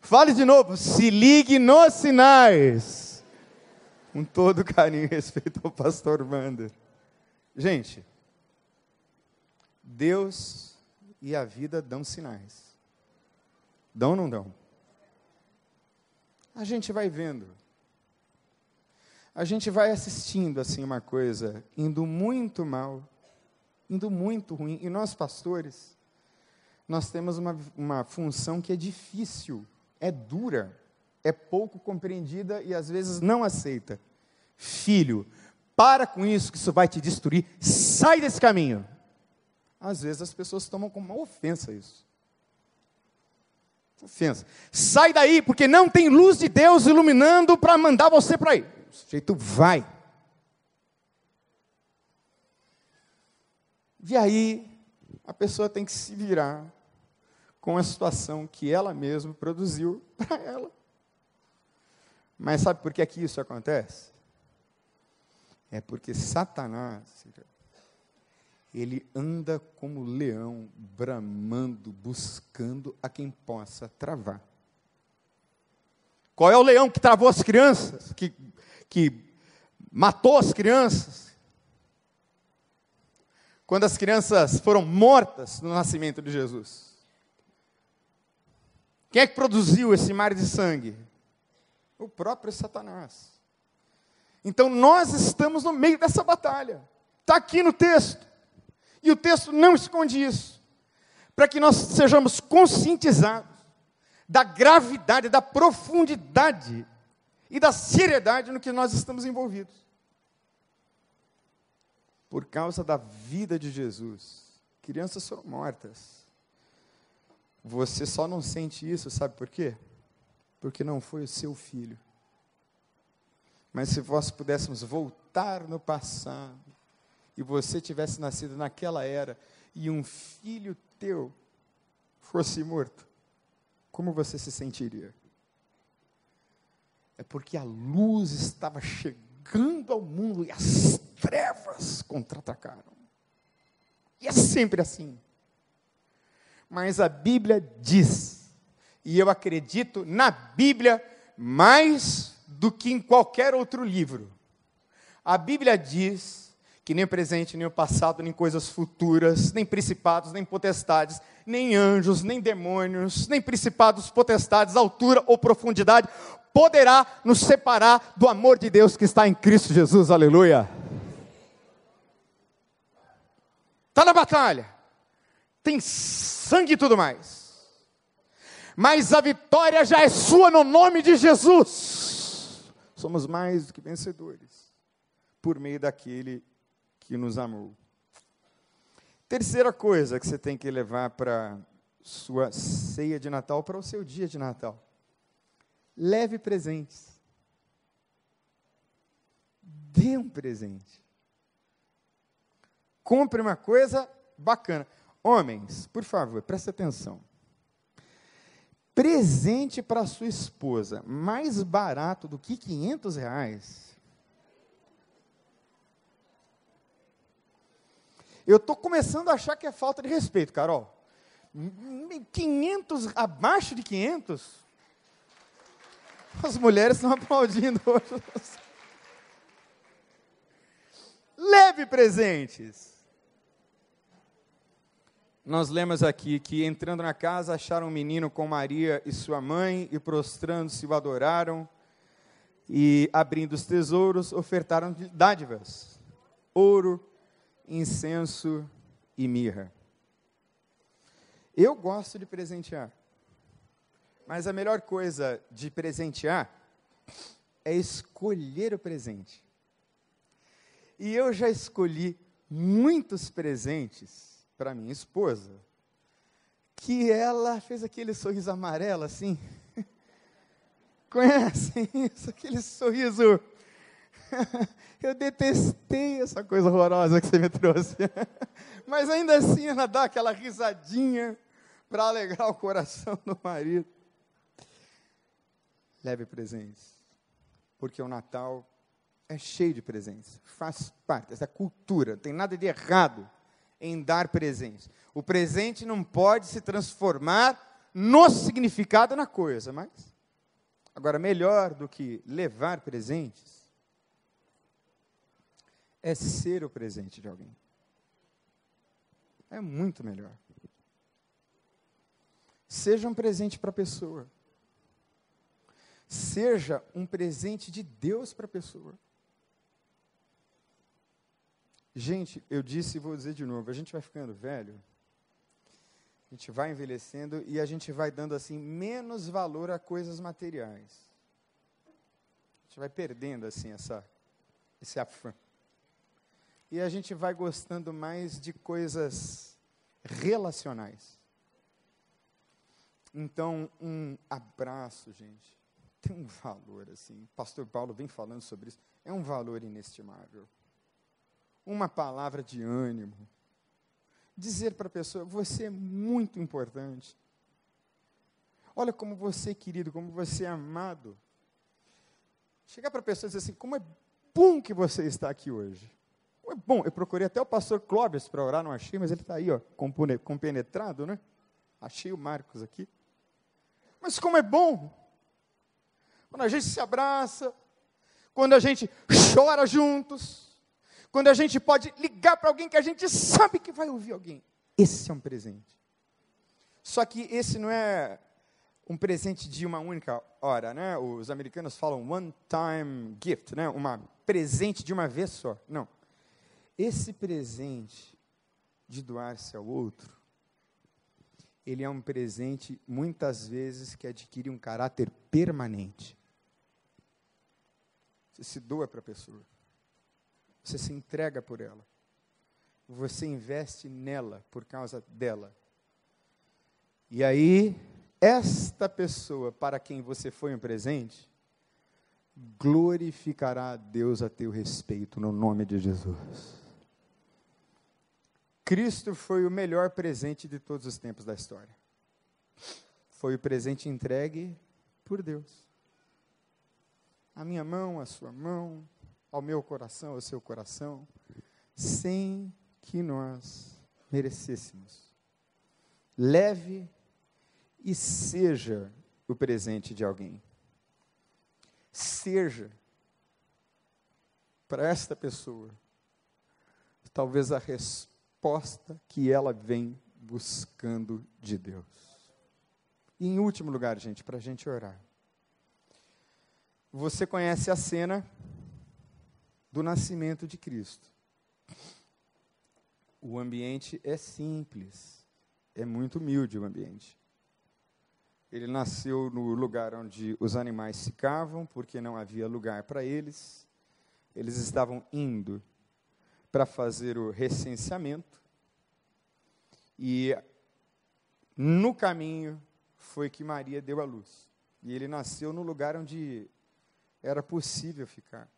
Fale 0.00 0.34
de 0.34 0.44
novo. 0.44 0.76
Se 0.76 1.08
ligue 1.08 1.58
nos 1.58 1.94
sinais. 1.94 3.24
Com 4.12 4.24
todo 4.24 4.64
carinho 4.64 5.04
e 5.04 5.06
respeito 5.06 5.60
ao 5.62 5.70
pastor 5.70 6.20
Wander. 6.22 6.70
Gente, 7.56 8.04
Deus 9.90 10.76
e 11.20 11.34
a 11.34 11.44
vida 11.44 11.82
dão 11.82 12.04
sinais. 12.04 12.76
Dão 13.94 14.10
ou 14.10 14.16
não 14.16 14.30
dão? 14.30 14.54
A 16.54 16.64
gente 16.64 16.92
vai 16.92 17.08
vendo. 17.08 17.48
A 19.34 19.44
gente 19.44 19.70
vai 19.70 19.90
assistindo 19.90 20.60
assim 20.60 20.82
uma 20.82 21.00
coisa 21.00 21.64
indo 21.76 22.06
muito 22.06 22.64
mal, 22.64 23.02
indo 23.88 24.10
muito 24.10 24.54
ruim. 24.54 24.78
E 24.80 24.88
nós, 24.88 25.14
pastores, 25.14 25.96
nós 26.88 27.10
temos 27.10 27.38
uma, 27.38 27.58
uma 27.76 28.04
função 28.04 28.60
que 28.60 28.72
é 28.72 28.76
difícil, 28.76 29.66
é 29.98 30.10
dura, 30.10 30.76
é 31.24 31.32
pouco 31.32 31.78
compreendida 31.78 32.62
e 32.62 32.74
às 32.74 32.88
vezes 32.88 33.20
não 33.20 33.42
aceita. 33.42 34.00
Filho, 34.56 35.26
para 35.74 36.06
com 36.06 36.24
isso 36.24 36.52
que 36.52 36.58
isso 36.58 36.72
vai 36.72 36.86
te 36.86 37.00
destruir, 37.00 37.44
sai 37.58 38.20
desse 38.20 38.40
caminho. 38.40 38.86
Às 39.80 40.02
vezes 40.02 40.20
as 40.20 40.34
pessoas 40.34 40.68
tomam 40.68 40.90
como 40.90 41.14
uma 41.14 41.22
ofensa 41.22 41.72
isso. 41.72 42.06
Ofensa. 44.02 44.46
Sai 44.70 45.12
daí, 45.12 45.40
porque 45.40 45.66
não 45.66 45.88
tem 45.88 46.08
luz 46.08 46.38
de 46.38 46.48
Deus 46.48 46.86
iluminando 46.86 47.56
para 47.56 47.78
mandar 47.78 48.10
você 48.10 48.36
para 48.36 48.52
aí. 48.52 48.62
O 48.62 48.94
sujeito 48.94 49.34
vai. 49.34 49.86
E 54.02 54.16
aí, 54.16 54.70
a 55.26 55.32
pessoa 55.32 55.68
tem 55.68 55.84
que 55.84 55.92
se 55.92 56.14
virar 56.14 56.64
com 57.60 57.76
a 57.76 57.82
situação 57.82 58.46
que 58.46 58.72
ela 58.72 58.94
mesma 58.94 59.34
produziu 59.34 60.02
para 60.16 60.36
ela. 60.42 60.70
Mas 62.38 62.62
sabe 62.62 62.82
por 62.82 62.92
que 62.92 63.02
aqui 63.02 63.22
isso 63.22 63.40
acontece? 63.40 64.10
É 65.70 65.80
porque 65.80 66.14
Satanás, 66.14 67.02
ele 68.72 69.04
anda 69.14 69.58
como 69.58 70.04
leão, 70.04 70.68
bramando, 70.76 71.92
buscando 71.92 72.94
a 73.02 73.08
quem 73.08 73.30
possa 73.30 73.88
travar. 73.88 74.40
Qual 76.36 76.50
é 76.50 76.56
o 76.56 76.62
leão 76.62 76.88
que 76.88 77.00
travou 77.00 77.28
as 77.28 77.42
crianças? 77.42 78.12
Que, 78.12 78.32
que 78.88 79.24
matou 79.90 80.38
as 80.38 80.52
crianças? 80.52 81.30
Quando 83.66 83.84
as 83.84 83.98
crianças 83.98 84.60
foram 84.60 84.82
mortas 84.82 85.60
no 85.60 85.70
nascimento 85.70 86.22
de 86.22 86.30
Jesus. 86.30 86.90
Quem 89.10 89.22
é 89.22 89.26
que 89.26 89.34
produziu 89.34 89.92
esse 89.92 90.12
mar 90.12 90.32
de 90.32 90.46
sangue? 90.46 90.96
O 91.98 92.08
próprio 92.08 92.52
Satanás. 92.52 93.32
Então 94.44 94.70
nós 94.70 95.12
estamos 95.12 95.64
no 95.64 95.72
meio 95.72 95.98
dessa 95.98 96.22
batalha. 96.22 96.80
Está 97.20 97.36
aqui 97.36 97.62
no 97.62 97.72
texto. 97.72 98.29
E 99.02 99.10
o 99.10 99.16
texto 99.16 99.52
não 99.52 99.74
esconde 99.74 100.22
isso, 100.22 100.62
para 101.34 101.48
que 101.48 101.58
nós 101.58 101.76
sejamos 101.76 102.38
conscientizados 102.40 103.48
da 104.28 104.44
gravidade, 104.44 105.28
da 105.28 105.42
profundidade 105.42 106.86
e 107.50 107.58
da 107.58 107.72
seriedade 107.72 108.52
no 108.52 108.60
que 108.60 108.70
nós 108.70 108.92
estamos 108.92 109.24
envolvidos. 109.24 109.74
por 112.28 112.44
causa 112.44 112.84
da 112.84 112.96
vida 112.96 113.58
de 113.58 113.72
Jesus, 113.72 114.44
crianças 114.80 115.28
foram 115.28 115.42
mortas. 115.42 116.24
Você 117.64 118.06
só 118.06 118.28
não 118.28 118.40
sente 118.40 118.88
isso, 118.90 119.10
sabe 119.10 119.34
por 119.34 119.48
quê? 119.48 119.76
Porque 120.60 120.84
não 120.84 121.00
foi 121.00 121.24
o 121.24 121.28
seu 121.28 121.56
filho. 121.56 121.98
Mas 123.72 123.88
se 123.88 124.00
nós 124.00 124.30
pudéssemos 124.30 124.82
voltar 124.82 125.66
no 125.66 125.80
passado, 125.80 126.69
e 127.36 127.42
você 127.42 127.80
tivesse 127.80 128.20
nascido 128.20 128.56
naquela 128.56 129.04
era, 129.04 129.38
e 129.74 129.88
um 129.88 130.02
filho 130.02 130.76
teu 130.98 131.32
fosse 132.20 132.62
morto, 132.62 133.06
como 133.90 134.12
você 134.12 134.38
se 134.38 134.52
sentiria? 134.52 135.14
É 137.18 137.22
porque 137.22 137.56
a 137.56 137.62
luz 137.62 138.30
estava 138.32 138.80
chegando 138.80 139.92
ao 139.92 140.00
mundo 140.00 140.44
e 140.44 140.50
as 140.50 140.98
trevas 141.20 142.02
contra-atacaram. 142.02 142.82
E 144.20 144.28
é 144.28 144.32
sempre 144.32 144.80
assim. 144.80 145.18
Mas 146.68 147.00
a 147.00 147.08
Bíblia 147.08 147.60
diz, 147.80 148.50
e 149.04 149.18
eu 149.18 149.28
acredito 149.28 150.04
na 150.06 150.30
Bíblia 150.30 151.02
mais 151.36 152.36
do 152.46 152.70
que 152.70 152.92
em 152.92 153.00
qualquer 153.00 153.54
outro 153.54 153.84
livro. 153.84 154.32
A 155.24 155.36
Bíblia 155.36 155.76
diz 155.76 156.49
que 156.90 156.94
nem 156.94 157.04
o 157.04 157.08
presente, 157.08 157.56
nem 157.56 157.68
o 157.68 157.70
passado, 157.70 158.20
nem 158.20 158.32
coisas 158.32 158.68
futuras, 158.68 159.52
nem 159.52 159.64
principados, 159.64 160.32
nem 160.32 160.44
potestades, 160.44 161.20
nem 161.46 161.76
anjos, 161.76 162.24
nem 162.24 162.40
demônios, 162.40 163.28
nem 163.28 163.40
principados, 163.40 164.10
potestades, 164.10 164.74
altura 164.74 165.22
ou 165.28 165.38
profundidade, 165.38 166.08
poderá 166.52 167.06
nos 167.24 167.38
separar 167.38 168.12
do 168.16 168.26
amor 168.26 168.58
de 168.58 168.68
Deus 168.68 168.96
que 168.96 169.04
está 169.04 169.28
em 169.28 169.32
Cristo 169.32 169.72
Jesus. 169.72 170.10
Aleluia. 170.10 170.68
Está 173.90 174.04
na 174.04 174.12
batalha, 174.12 174.68
tem 175.62 175.78
sangue 175.78 176.72
e 176.72 176.76
tudo 176.76 176.96
mais, 176.96 177.68
mas 178.74 179.12
a 179.12 179.20
vitória 179.20 179.84
já 179.84 180.00
é 180.00 180.08
sua 180.08 180.50
no 180.50 180.64
nome 180.64 181.02
de 181.02 181.14
Jesus. 181.14 182.64
Somos 182.96 183.28
mais 183.28 183.68
do 183.68 183.74
que 183.74 183.80
vencedores, 183.80 184.72
por 185.40 185.56
meio 185.56 185.78
daquele 185.78 186.49
que 187.10 187.16
nos 187.16 187.38
amou. 187.38 187.76
Terceira 189.28 189.72
coisa 189.72 190.20
que 190.20 190.24
você 190.24 190.38
tem 190.38 190.56
que 190.56 190.70
levar 190.70 191.10
para 191.10 191.58
sua 192.04 192.52
ceia 192.52 193.18
de 193.18 193.28
Natal, 193.28 193.64
para 193.64 193.76
o 193.76 193.82
seu 193.82 194.04
dia 194.04 194.28
de 194.28 194.38
Natal. 194.38 194.80
Leve 195.96 196.38
presentes. 196.38 197.20
Dê 199.60 200.16
um 200.16 200.28
presente. 200.28 201.04
Compre 203.02 203.42
uma 203.42 203.56
coisa 203.56 204.08
bacana. 204.38 204.86
Homens, 205.20 205.88
por 205.88 206.04
favor, 206.04 206.40
preste 206.42 206.70
atenção. 206.70 207.20
Presente 208.94 209.82
para 209.82 210.06
sua 210.06 210.28
esposa 210.28 211.02
mais 211.04 211.60
barato 211.64 212.28
do 212.28 212.38
que 212.38 212.56
500 212.56 213.16
reais. 213.16 213.89
Eu 218.50 218.56
estou 218.56 218.74
começando 218.74 219.28
a 219.28 219.34
achar 219.34 219.54
que 219.54 219.64
é 219.64 219.70
falta 219.70 220.02
de 220.02 220.08
respeito, 220.08 220.52
Carol. 220.52 220.92
500, 222.32 223.16
abaixo 223.16 223.76
de 223.76 223.82
500? 223.84 224.56
As 226.42 226.58
mulheres 226.58 226.96
estão 226.96 227.12
aplaudindo 227.12 227.80
hoje. 227.86 228.22
Leve 231.38 231.86
presentes. 231.86 232.92
Nós 235.46 235.68
lemos 235.68 236.02
aqui 236.02 236.40
que 236.40 236.64
entrando 236.64 237.04
na 237.04 237.14
casa 237.14 237.54
acharam 237.54 237.86
um 237.86 237.90
menino 237.92 238.28
com 238.28 238.48
Maria 238.48 239.00
e 239.06 239.12
sua 239.12 239.40
mãe 239.40 239.88
e 239.92 239.98
prostrando-se 240.00 240.84
o 240.84 240.92
adoraram 240.92 241.68
e 242.68 243.08
abrindo 243.12 243.52
os 243.52 243.64
tesouros 243.64 244.32
ofertaram 244.32 244.92
dádivas, 245.12 246.00
ouro, 246.52 247.09
incenso 247.70 248.68
e 249.16 249.28
mirra. 249.28 249.72
Eu 251.56 251.74
gosto 251.74 252.18
de 252.18 252.26
presentear. 252.26 252.92
Mas 254.26 254.46
a 254.46 254.52
melhor 254.52 254.80
coisa 254.80 255.40
de 255.50 255.70
presentear 255.70 256.50
é 257.64 257.74
escolher 257.74 258.74
o 258.74 258.78
presente. 258.78 259.42
E 260.98 261.14
eu 261.14 261.32
já 261.32 261.48
escolhi 261.48 262.18
muitos 262.48 263.30
presentes 263.30 264.46
para 264.58 264.74
minha 264.74 264.92
esposa, 264.92 265.50
que 266.76 267.10
ela 267.10 267.60
fez 267.60 267.82
aquele 267.82 268.12
sorriso 268.12 268.50
amarelo 268.50 269.04
assim. 269.04 269.38
Conhecem 271.08 271.88
isso? 271.94 272.30
Aquele 272.30 272.60
sorriso. 272.60 273.40
Eu 275.02 275.14
detestei 275.14 276.20
essa 276.20 276.44
coisa 276.44 276.68
horrorosa 276.68 277.20
que 277.20 277.26
você 277.26 277.38
me 277.38 277.48
trouxe. 277.48 277.96
Mas 278.86 279.08
ainda 279.08 279.36
assim 279.36 279.66
ela 279.66 279.86
dá 279.86 280.04
aquela 280.04 280.32
risadinha 280.32 281.38
para 281.88 282.04
alegrar 282.04 282.48
o 282.48 282.54
coração 282.54 283.18
do 283.24 283.38
marido. 283.42 283.86
Leve 286.04 286.26
presentes. 286.26 286.98
Porque 287.78 288.00
o 288.00 288.08
Natal 288.08 288.66
é 289.28 289.38
cheio 289.38 289.74
de 289.74 289.82
presentes. 289.82 290.40
Faz 290.44 290.92
parte 291.06 291.30
dessa 291.30 291.46
cultura. 291.46 292.12
Não 292.12 292.20
tem 292.20 292.32
nada 292.32 292.56
de 292.56 292.66
errado 292.66 293.28
em 293.80 294.02
dar 294.02 294.28
presentes. 294.28 294.90
O 295.14 295.22
presente 295.22 295.86
não 295.86 296.04
pode 296.04 296.46
se 296.46 296.60
transformar 296.60 297.58
no 297.92 298.28
significado 298.30 299.16
na 299.16 299.26
coisa, 299.26 299.72
mas 299.72 299.90
agora 300.94 301.18
melhor 301.18 301.74
do 301.74 301.88
que 301.88 302.22
levar 302.26 302.82
presentes 302.82 303.59
é 306.02 306.14
ser 306.14 306.64
o 306.64 306.70
presente 306.70 307.20
de 307.20 307.28
alguém. 307.28 307.54
É 309.50 309.60
muito 309.60 310.04
melhor. 310.04 310.36
Seja 312.68 313.08
um 313.08 313.14
presente 313.14 313.58
para 313.58 313.70
a 313.70 313.72
pessoa. 313.72 314.30
Seja 316.08 316.82
um 316.94 317.04
presente 317.04 317.70
de 317.70 317.82
Deus 317.82 318.32
para 318.32 318.46
a 318.46 318.48
pessoa. 318.48 318.98
Gente, 321.94 322.42
eu 322.48 322.62
disse 322.62 322.96
e 322.96 323.00
vou 323.00 323.16
dizer 323.16 323.34
de 323.34 323.44
novo, 323.44 323.70
a 323.70 323.74
gente 323.74 323.92
vai 323.92 324.00
ficando 324.00 324.32
velho, 324.32 324.80
a 326.30 326.34
gente 326.34 326.50
vai 326.52 326.70
envelhecendo 326.70 327.42
e 327.46 327.58
a 327.58 327.66
gente 327.66 327.90
vai 327.90 328.10
dando 328.12 328.34
assim 328.34 328.56
menos 328.56 329.28
valor 329.28 329.70
a 329.70 329.78
coisas 329.78 330.20
materiais. 330.20 331.12
A 331.86 332.68
gente 332.68 332.78
vai 332.78 332.88
perdendo 332.88 333.44
assim 333.44 333.70
essa 333.70 334.08
esse 334.80 334.98
afã. 334.98 335.34
E 336.70 336.80
a 336.80 336.88
gente 336.88 337.14
vai 337.14 337.34
gostando 337.34 337.92
mais 337.92 338.40
de 338.40 338.52
coisas 338.52 339.58
relacionais. 340.04 341.18
Então, 343.12 343.68
um 343.80 344.16
abraço, 344.28 345.12
gente, 345.12 345.58
tem 346.00 346.16
um 346.16 346.26
valor 346.26 346.88
assim. 346.90 347.24
O 347.24 347.28
pastor 347.36 347.66
Paulo 347.66 347.92
vem 347.92 348.06
falando 348.06 348.42
sobre 348.42 348.68
isso. 348.68 348.78
É 349.04 349.12
um 349.12 349.22
valor 349.22 349.64
inestimável 349.64 350.48
uma 351.64 351.88
palavra 351.88 352.42
de 352.42 352.62
ânimo. 352.62 353.16
Dizer 354.36 354.74
para 354.74 354.86
a 354.86 354.90
pessoa: 354.90 355.24
você 355.24 355.64
é 355.64 355.70
muito 355.70 356.38
importante. 356.38 357.16
Olha 358.74 358.92
como 358.92 359.14
você 359.14 359.50
é 359.50 359.54
querido, 359.54 359.92
como 359.92 360.10
você 360.10 360.44
é 360.44 360.48
amado. 360.48 361.16
Chegar 362.66 362.90
para 362.90 363.00
a 363.00 363.04
pessoa 363.04 363.28
e 363.28 363.30
dizer 363.30 363.38
assim: 363.38 363.54
como 363.54 363.76
é 363.76 363.82
bom 364.34 364.60
que 364.60 364.72
você 364.72 365.06
está 365.06 365.28
aqui 365.30 365.50
hoje. 365.50 365.90
Bom. 366.54 366.82
Eu 366.84 366.92
procurei 366.92 367.26
até 367.26 367.40
o 367.40 367.46
pastor 367.46 367.80
Clóvis 367.80 368.28
para 368.28 368.44
orar, 368.44 368.62
não 368.62 368.72
achei, 368.72 368.98
mas 368.98 369.10
ele 369.10 369.20
está 369.20 369.34
aí, 369.34 369.50
ó, 369.50 369.60
compenetrado, 370.24 371.06
né? 371.06 371.18
Achei 371.80 372.12
o 372.12 372.18
Marcos 372.18 372.62
aqui. 372.62 372.88
Mas 374.00 374.18
como 374.18 374.36
é 374.36 374.42
bom. 374.42 374.92
Quando 376.30 376.42
a 376.42 376.48
gente 376.48 376.64
se 376.64 376.80
abraça, 376.80 377.52
quando 378.32 378.54
a 378.54 378.58
gente 378.58 378.88
chora 379.34 379.66
juntos, 379.66 380.56
quando 381.10 381.28
a 381.28 381.34
gente 381.34 381.58
pode 381.58 381.92
ligar 381.98 382.36
para 382.36 382.50
alguém 382.50 382.68
que 382.68 382.76
a 382.76 382.82
gente 382.82 383.08
sabe 383.08 383.58
que 383.58 383.72
vai 383.72 383.88
ouvir 383.88 384.12
alguém. 384.12 384.42
Esse 384.78 385.10
é 385.10 385.14
um 385.14 385.20
presente. 385.20 385.76
Só 386.82 387.04
que 387.04 387.22
esse 387.22 387.58
não 387.58 387.70
é 387.70 388.18
um 388.88 388.96
presente 388.96 389.48
de 389.48 389.66
uma 389.66 389.78
única 389.78 390.22
hora, 390.40 390.72
né? 390.72 390.96
Os 390.98 391.30
americanos 391.30 391.76
falam 391.76 392.10
one 392.10 392.34
time 392.48 393.16
gift, 393.22 393.54
né? 393.54 393.68
Uma 393.68 394.00
presente 394.24 394.82
de 394.82 394.92
uma 394.92 395.06
vez 395.06 395.30
só. 395.30 395.56
Não. 395.68 395.86
Esse 396.82 397.12
presente 397.12 398.18
de 398.88 399.02
doar-se 399.02 399.54
ao 399.54 399.66
outro, 399.66 400.18
ele 401.66 401.82
é 401.82 401.90
um 401.90 402.00
presente 402.00 402.80
muitas 402.88 403.46
vezes 403.46 403.94
que 403.94 404.06
adquire 404.06 404.48
um 404.48 404.56
caráter 404.56 405.10
permanente. 405.30 406.16
Você 408.32 408.44
se 408.44 408.60
doa 408.60 408.88
para 408.88 409.00
a 409.00 409.02
pessoa. 409.02 409.42
Você 410.64 410.78
se 410.78 410.90
entrega 410.90 411.42
por 411.42 411.60
ela. 411.60 411.86
você 412.88 413.26
investe 413.26 413.86
nela 413.86 414.42
por 414.50 414.64
causa 414.64 415.04
dela. 415.06 415.54
E 417.10 417.22
aí, 417.22 417.76
esta 418.18 418.88
pessoa 418.88 419.52
para 419.52 419.78
quem 419.78 420.00
você 420.00 420.30
foi 420.30 420.54
um 420.54 420.58
presente, 420.58 421.30
glorificará 422.58 423.72
a 423.72 423.76
Deus 423.76 424.22
a 424.22 424.30
teu 424.30 424.50
respeito, 424.50 425.20
no 425.20 425.30
nome 425.30 425.66
de 425.66 425.78
Jesus. 425.78 426.59
Cristo 428.70 429.16
foi 429.16 429.44
o 429.44 429.50
melhor 429.50 429.90
presente 429.90 430.46
de 430.46 430.60
todos 430.60 430.86
os 430.86 430.96
tempos 430.96 431.24
da 431.24 431.34
história. 431.34 431.74
Foi 433.08 433.34
o 433.34 433.38
presente 433.38 433.88
entregue 433.88 434.56
por 435.04 435.24
Deus. 435.24 435.68
A 437.34 437.44
minha 437.44 437.64
mão, 437.64 437.98
a 437.98 438.06
sua 438.06 438.30
mão, 438.30 438.88
ao 439.32 439.42
meu 439.42 439.60
coração, 439.60 440.12
ao 440.12 440.20
seu 440.20 440.40
coração, 440.40 441.04
sem 441.74 442.54
que 442.80 443.02
nós 443.02 443.76
merecêssemos. 444.08 445.16
Leve 446.16 446.88
e 447.84 447.92
seja 447.92 448.92
o 449.26 449.34
presente 449.34 449.92
de 449.92 450.04
alguém. 450.04 450.40
Seja 451.90 452.70
para 454.68 454.86
esta 454.86 455.16
pessoa 455.16 455.70
talvez 457.12 457.50
a 457.50 457.58
resposta 457.58 458.09
que 459.08 459.30
ela 459.30 459.52
vem 459.52 459.98
buscando 460.14 461.24
de 461.40 461.58
Deus. 461.58 461.84
E 463.18 463.26
em 463.26 463.38
último 463.38 463.70
lugar, 463.70 463.98
gente, 463.98 464.24
para 464.24 464.38
a 464.38 464.40
gente 464.40 464.68
orar. 464.68 464.98
Você 466.92 467.26
conhece 467.26 467.70
a 467.70 467.76
cena 467.76 468.26
do 469.70 469.82
nascimento 469.82 470.46
de 470.46 470.56
Cristo. 470.56 471.10
O 473.20 473.38
ambiente 473.38 474.00
é 474.02 474.16
simples, 474.16 475.24
é 475.74 475.84
muito 475.84 476.18
humilde 476.18 476.58
o 476.58 476.64
ambiente. 476.64 477.18
Ele 478.50 478.66
nasceu 478.66 479.30
no 479.30 479.54
lugar 479.54 479.94
onde 479.94 480.36
os 480.40 480.56
animais 480.56 481.04
ficavam, 481.04 481.64
porque 481.66 482.00
não 482.00 482.16
havia 482.16 482.48
lugar 482.48 482.82
para 482.82 483.04
eles. 483.04 483.66
Eles 484.34 484.56
estavam 484.56 485.04
indo 485.12 485.62
para 486.50 486.66
fazer 486.66 487.16
o 487.16 487.30
recenseamento. 487.30 488.40
E 489.98 490.36
no 491.56 491.94
caminho 491.94 492.60
foi 492.96 493.28
que 493.28 493.44
Maria 493.44 493.80
deu 493.80 494.00
a 494.00 494.04
luz. 494.04 494.48
E 494.82 494.92
ele 494.92 495.06
nasceu 495.06 495.52
no 495.52 495.62
lugar 495.62 495.96
onde 495.96 496.48
era 497.22 497.42
possível 497.42 498.06
ficar 498.06 498.50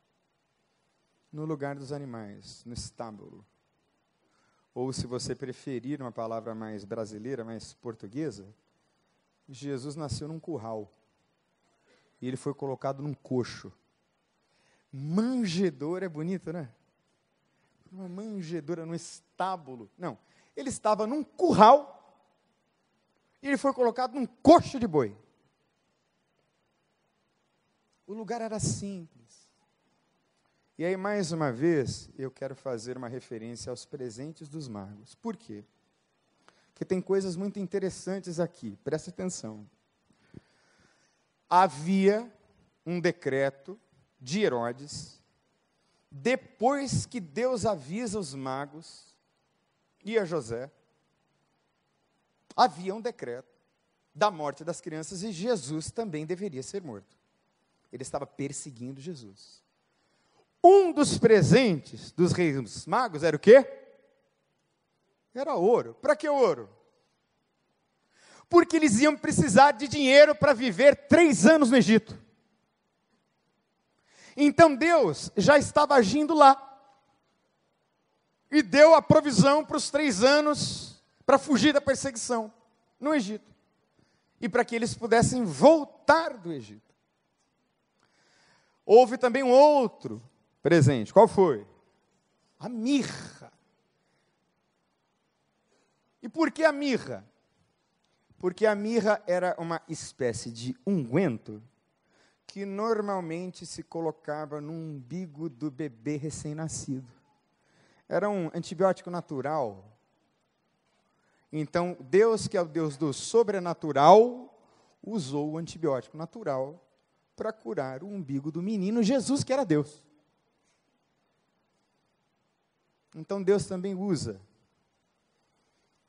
no 1.33 1.45
lugar 1.45 1.75
dos 1.75 1.93
animais, 1.93 2.63
no 2.65 2.75
estábulo. 2.75 3.45
Ou, 4.75 4.93
se 4.93 5.07
você 5.07 5.35
preferir 5.35 6.01
uma 6.01 6.13
palavra 6.13 6.55
mais 6.55 6.85
brasileira, 6.85 7.45
mais 7.45 7.75
portuguesa, 7.75 8.47
Jesus 9.49 9.97
nasceu 9.97 10.29
num 10.29 10.39
curral. 10.39 10.91
E 12.21 12.29
ele 12.29 12.37
foi 12.37 12.55
colocado 12.55 13.03
num 13.03 13.15
coxo. 13.15 13.73
Manjedora 14.93 16.07
é 16.07 16.09
bonito, 16.09 16.53
né? 16.53 16.73
Uma 17.93 18.09
manjedora 18.09 18.85
no 18.85 18.95
estábulo. 18.95 19.89
Não, 19.97 20.19
ele 20.57 20.71
estava 20.71 21.07
num 21.07 21.23
curral 21.23 21.99
e 23.43 23.47
ele 23.47 23.57
foi 23.57 23.73
colocado 23.73 24.15
num 24.15 24.27
coxo 24.27 24.81
de 24.81 24.87
boi. 24.87 25.17
O 28.07 28.15
lugar 28.15 28.41
era 28.41 28.59
simples. 28.59 29.49
E 30.77 30.85
aí, 30.85 30.97
mais 30.97 31.31
uma 31.31 31.53
vez, 31.53 32.11
eu 32.19 32.31
quero 32.31 32.57
fazer 32.57 32.97
uma 32.97 33.09
referência 33.09 33.71
aos 33.71 33.85
presentes 33.85 34.49
dos 34.49 34.67
magos. 34.67 35.15
Por 35.15 35.37
quê? 35.37 35.65
que 36.83 36.85
tem 36.85 37.01
coisas 37.01 37.37
muito 37.37 37.61
interessantes 37.61 38.41
aqui, 38.41 38.77
preste 38.83 39.11
atenção. 39.11 39.71
Havia 41.49 42.29
um 42.85 42.99
decreto 43.01 43.79
de 44.21 44.41
Herodes, 44.41 45.22
depois 46.15 47.07
que 47.07 47.19
Deus 47.19 47.65
avisa 47.65 48.19
os 48.19 48.35
magos 48.35 49.17
e 50.05 50.19
a 50.19 50.27
José, 50.27 50.71
havia 52.55 52.95
um 52.95 53.01
decreto 53.01 53.49
da 54.15 54.31
morte 54.31 54.63
das 54.63 54.79
crianças 54.79 55.23
e 55.23 55.33
Jesus 55.33 55.91
também 55.91 56.27
deveria 56.27 56.63
ser 56.63 56.83
morto. 56.83 57.17
Ele 57.91 58.03
estava 58.03 58.27
perseguindo 58.27 59.01
Jesus. 59.01 59.63
Um 60.63 60.93
dos 60.93 61.17
presentes 61.17 62.13
dos 62.13 62.33
reis 62.33 62.87
magos 62.87 63.23
era 63.23 63.35
o 63.35 63.41
quê? 63.41 63.67
Era 65.35 65.55
ouro. 65.55 65.95
Para 65.95 66.15
que 66.15 66.29
ouro? 66.29 66.69
Porque 68.51 68.77
eles 68.77 69.01
iam 69.01 69.17
precisar 69.17 69.73
de 69.73 69.89
dinheiro 69.89 70.35
para 70.35 70.53
viver 70.53 71.09
três 71.09 71.47
anos 71.47 71.71
no 71.71 71.77
Egito. 71.79 72.22
Então 74.37 74.75
Deus 74.75 75.31
já 75.37 75.59
estava 75.59 75.95
agindo 75.95 76.35
lá. 76.35 76.69
E 78.51 78.63
deu 78.63 78.95
a 78.95 79.01
provisão 79.01 79.65
para 79.65 79.77
os 79.77 79.91
três 79.91 80.23
anos 80.23 81.03
para 81.25 81.39
fugir 81.39 81.73
da 81.73 81.81
perseguição 81.81 82.53
no 83.01 83.15
Egito. 83.15 83.51
E 84.41 84.49
para 84.49 84.65
que 84.65 84.75
eles 84.75 84.95
pudessem 84.95 85.45
voltar 85.45 86.37
do 86.37 86.53
Egito. 86.53 86.93
Houve 88.85 89.17
também 89.17 89.43
um 89.43 89.51
outro 89.51 90.23
presente. 90.63 91.13
Qual 91.13 91.29
foi? 91.29 91.67
A 92.59 92.69
mirra. 92.69 93.53
E 96.23 96.29
por 96.29 96.51
que 96.51 96.65
a 96.65 96.73
mirra? 96.73 97.25
Porque 98.39 98.67
a 98.67 98.75
mirra 98.75 99.23
era 99.27 99.55
uma 99.59 99.81
espécie 99.89 100.51
de 100.51 100.77
unguento 100.87 101.63
que 102.53 102.67
normalmente 102.67 103.65
se 103.65 103.83
colocava 103.83 104.61
no 104.61 104.75
umbigo 104.75 105.49
do 105.49 105.71
bebê 105.71 106.19
recém-nascido. 106.19 107.11
Era 108.07 108.29
um 108.29 108.51
antibiótico 108.53 109.11
natural. 109.11 109.97
Então, 111.51 111.97
Deus, 111.99 112.47
que 112.47 112.59
é 112.59 112.61
o 112.61 112.69
Deus 112.69 112.99
do 112.99 113.11
sobrenatural, 113.15 114.55
usou 115.03 115.53
o 115.53 115.57
antibiótico 115.57 116.15
natural 116.15 116.79
para 117.35 117.55
curar 117.55 118.03
o 118.03 118.07
umbigo 118.07 118.53
do 118.53 118.61
menino 118.61 119.03
Jesus, 119.03 119.43
que 119.43 119.53
era 119.55 119.65
Deus. 119.65 120.03
Então, 123.15 123.43
Deus 123.43 123.65
também 123.65 123.95
usa 123.95 124.39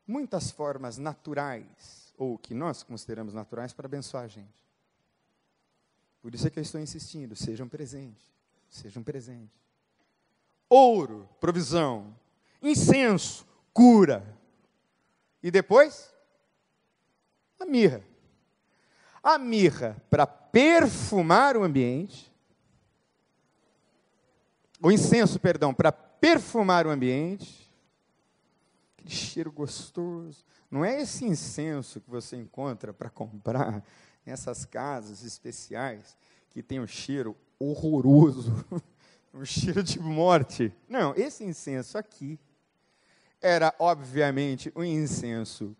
muitas 0.06 0.52
formas 0.52 0.98
naturais, 0.98 2.14
ou 2.18 2.38
que 2.38 2.54
nós 2.54 2.84
consideramos 2.84 3.34
naturais, 3.34 3.72
para 3.72 3.86
abençoar 3.86 4.26
a 4.26 4.28
gente. 4.28 4.63
Por 6.24 6.34
isso 6.34 6.48
é 6.48 6.50
que 6.50 6.58
eu 6.58 6.64
estou 6.64 6.82
insistindo: 6.82 7.36
seja 7.36 7.64
um 7.64 7.70
presente, 7.70 8.26
seja 8.70 9.00
um 9.00 9.04
presente. 9.04 9.54
Ouro, 10.68 11.30
provisão. 11.40 12.18
Incenso, 12.62 13.46
cura. 13.72 14.26
E 15.44 15.52
depois? 15.52 16.12
A 17.60 17.66
mirra. 17.66 18.02
A 19.22 19.38
mirra 19.38 20.02
para 20.10 20.26
perfumar 20.26 21.56
o 21.56 21.64
ambiente. 21.64 22.34
O 24.82 24.92
incenso, 24.92 25.40
perdão, 25.40 25.74
para 25.74 25.92
perfumar 25.92 26.88
o 26.88 26.90
ambiente 26.90 27.64
aquele 29.04 29.10
cheiro 29.10 29.52
gostoso. 29.52 30.46
Não 30.72 30.84
é 30.84 31.02
esse 31.02 31.26
incenso 31.26 32.02
que 32.02 32.10
você 32.10 32.38
encontra 32.38 32.94
para 32.94 33.10
comprar 33.10 33.84
nessas 34.26 34.66
casas 34.66 35.24
especiais 35.24 36.18
que 36.50 36.62
tem 36.62 36.80
um 36.80 36.88
cheiro 36.88 37.36
horroroso, 37.60 38.54
um 39.34 39.44
cheiro 39.44 39.82
de 39.84 40.00
morte. 40.00 40.72
Não, 40.88 41.14
esse 41.16 41.44
incenso 41.44 41.98
aqui 41.98 42.40
era, 43.42 43.74
obviamente, 43.80 44.72
um 44.76 44.84
incenso 44.84 45.76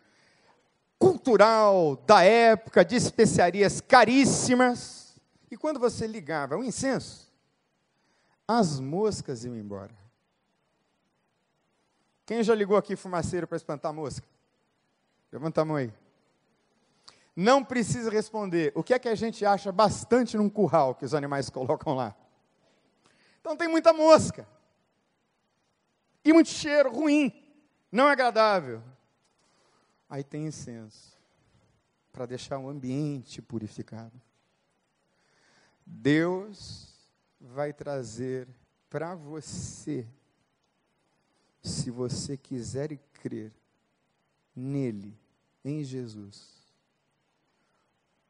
cultural 1.00 1.96
da 2.06 2.24
época, 2.24 2.84
de 2.84 2.96
especiarias 2.96 3.80
caríssimas. 3.80 5.16
E 5.52 5.58
quando 5.58 5.80
você 5.80 6.08
ligava 6.08 6.58
o 6.58 6.64
incenso, 6.64 7.32
as 8.48 8.80
moscas 8.80 9.46
iam 9.46 9.56
embora. 9.56 9.94
Quem 12.26 12.44
já 12.44 12.56
ligou 12.56 12.78
aqui 12.78 12.96
fumaceiro 12.96 13.48
para 13.48 13.58
espantar 13.58 13.94
mosca? 13.94 14.26
Levanta 15.32 15.62
a 15.62 15.66
mão 15.66 15.76
aí. 15.76 15.92
Não 17.36 17.64
precisa 17.64 18.10
responder. 18.10 18.72
O 18.76 18.84
que 18.84 18.94
é 18.94 19.00
que 19.00 19.10
a 19.10 19.16
gente 19.16 19.46
acha 19.46 19.72
bastante 19.72 20.38
num 20.38 20.50
curral 20.50 20.94
que 20.94 21.06
os 21.06 21.14
animais 21.14 21.50
colocam 21.52 21.96
lá? 21.96 22.16
Então 23.42 23.58
tem 23.58 23.68
muita 23.68 23.92
mosca. 23.92 24.48
E 26.24 26.32
muito 26.32 26.50
cheiro 26.50 26.92
ruim, 26.92 27.34
não 27.92 28.08
agradável. 28.08 28.82
Aí 30.10 30.24
tem 30.24 30.46
incenso 30.46 31.18
para 32.12 32.26
deixar 32.26 32.60
o 32.60 32.70
ambiente 32.70 33.42
purificado. 33.42 34.14
Deus 35.86 36.94
vai 37.42 37.74
trazer 37.74 38.48
para 38.90 39.16
você 39.16 40.08
Se 41.62 41.90
você 41.90 42.38
quiser 42.38 42.98
crer 43.14 43.52
nele, 44.56 45.18
em 45.64 45.82
Jesus, 45.84 46.63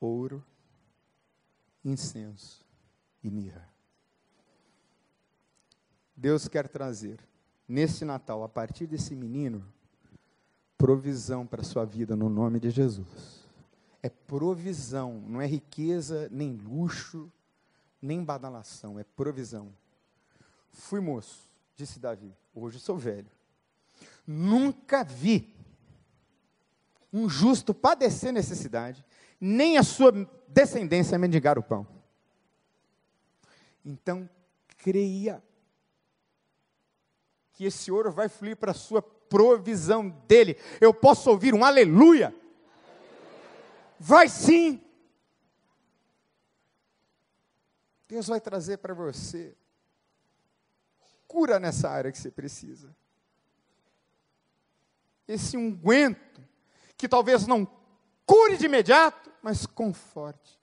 ouro, 0.06 0.44
incenso 1.84 2.66
e 3.24 3.30
mirra. 3.30 3.68
Deus 6.16 6.48
quer 6.48 6.68
trazer 6.68 7.20
nesse 7.68 8.06
Natal, 8.06 8.44
a 8.44 8.50
partir 8.50 8.86
desse 8.88 9.16
menino, 9.16 9.66
provisão 10.78 11.46
para 11.48 11.62
a 11.62 11.66
sua 11.66 11.86
vida 11.86 12.16
no 12.16 12.30
nome 12.30 12.60
de 12.60 12.70
Jesus. 12.70 13.44
É 14.02 14.10
provisão, 14.10 15.24
não 15.28 15.42
é 15.42 15.48
riqueza, 15.48 16.28
nem 16.30 16.56
luxo, 16.56 17.32
nem 18.02 18.24
badalação, 18.24 19.00
é 19.00 19.04
provisão. 19.04 19.74
Fui 20.70 21.00
moço, 21.00 21.50
disse 21.76 22.00
Davi, 22.00 22.36
hoje 22.54 22.80
sou 22.80 22.98
velho. 22.98 23.32
Nunca 24.28 25.04
vi 25.04 25.56
um 27.14 27.30
justo 27.30 27.74
padecer 27.74 28.34
necessidade, 28.34 29.06
nem 29.46 29.78
a 29.78 29.84
sua 29.84 30.14
descendência 30.48 31.20
mendigar 31.20 31.60
o 31.60 31.64
pão. 31.64 31.86
Então, 33.84 34.30
creia 34.78 35.44
que 37.52 37.66
esse 37.66 37.92
ouro 37.92 38.10
vai 38.10 38.30
fluir 38.30 38.56
para 38.56 38.72
a 38.72 38.74
sua 38.74 39.02
provisão 39.02 40.08
dele. 40.28 40.58
Eu 40.80 40.94
posso 40.94 41.30
ouvir 41.30 41.54
um 41.54 41.66
aleluia. 41.66 42.34
Vai 44.00 44.30
sim. 44.30 44.82
Deus 48.08 48.28
vai 48.28 48.40
trazer 48.40 48.78
para 48.78 48.94
você 48.94 49.58
cura 51.28 51.60
nessa 51.60 51.90
área 51.90 52.14
que 52.14 52.18
você 52.18 52.32
precisa. 52.32 52.96
Esse 55.28 55.58
unguento 55.58 56.42
que 56.96 57.10
talvez 57.10 57.46
não 57.46 57.68
cure 58.26 58.56
de 58.56 58.68
imediato, 58.68 59.33
mas 59.44 59.68
conforte. 59.68 60.60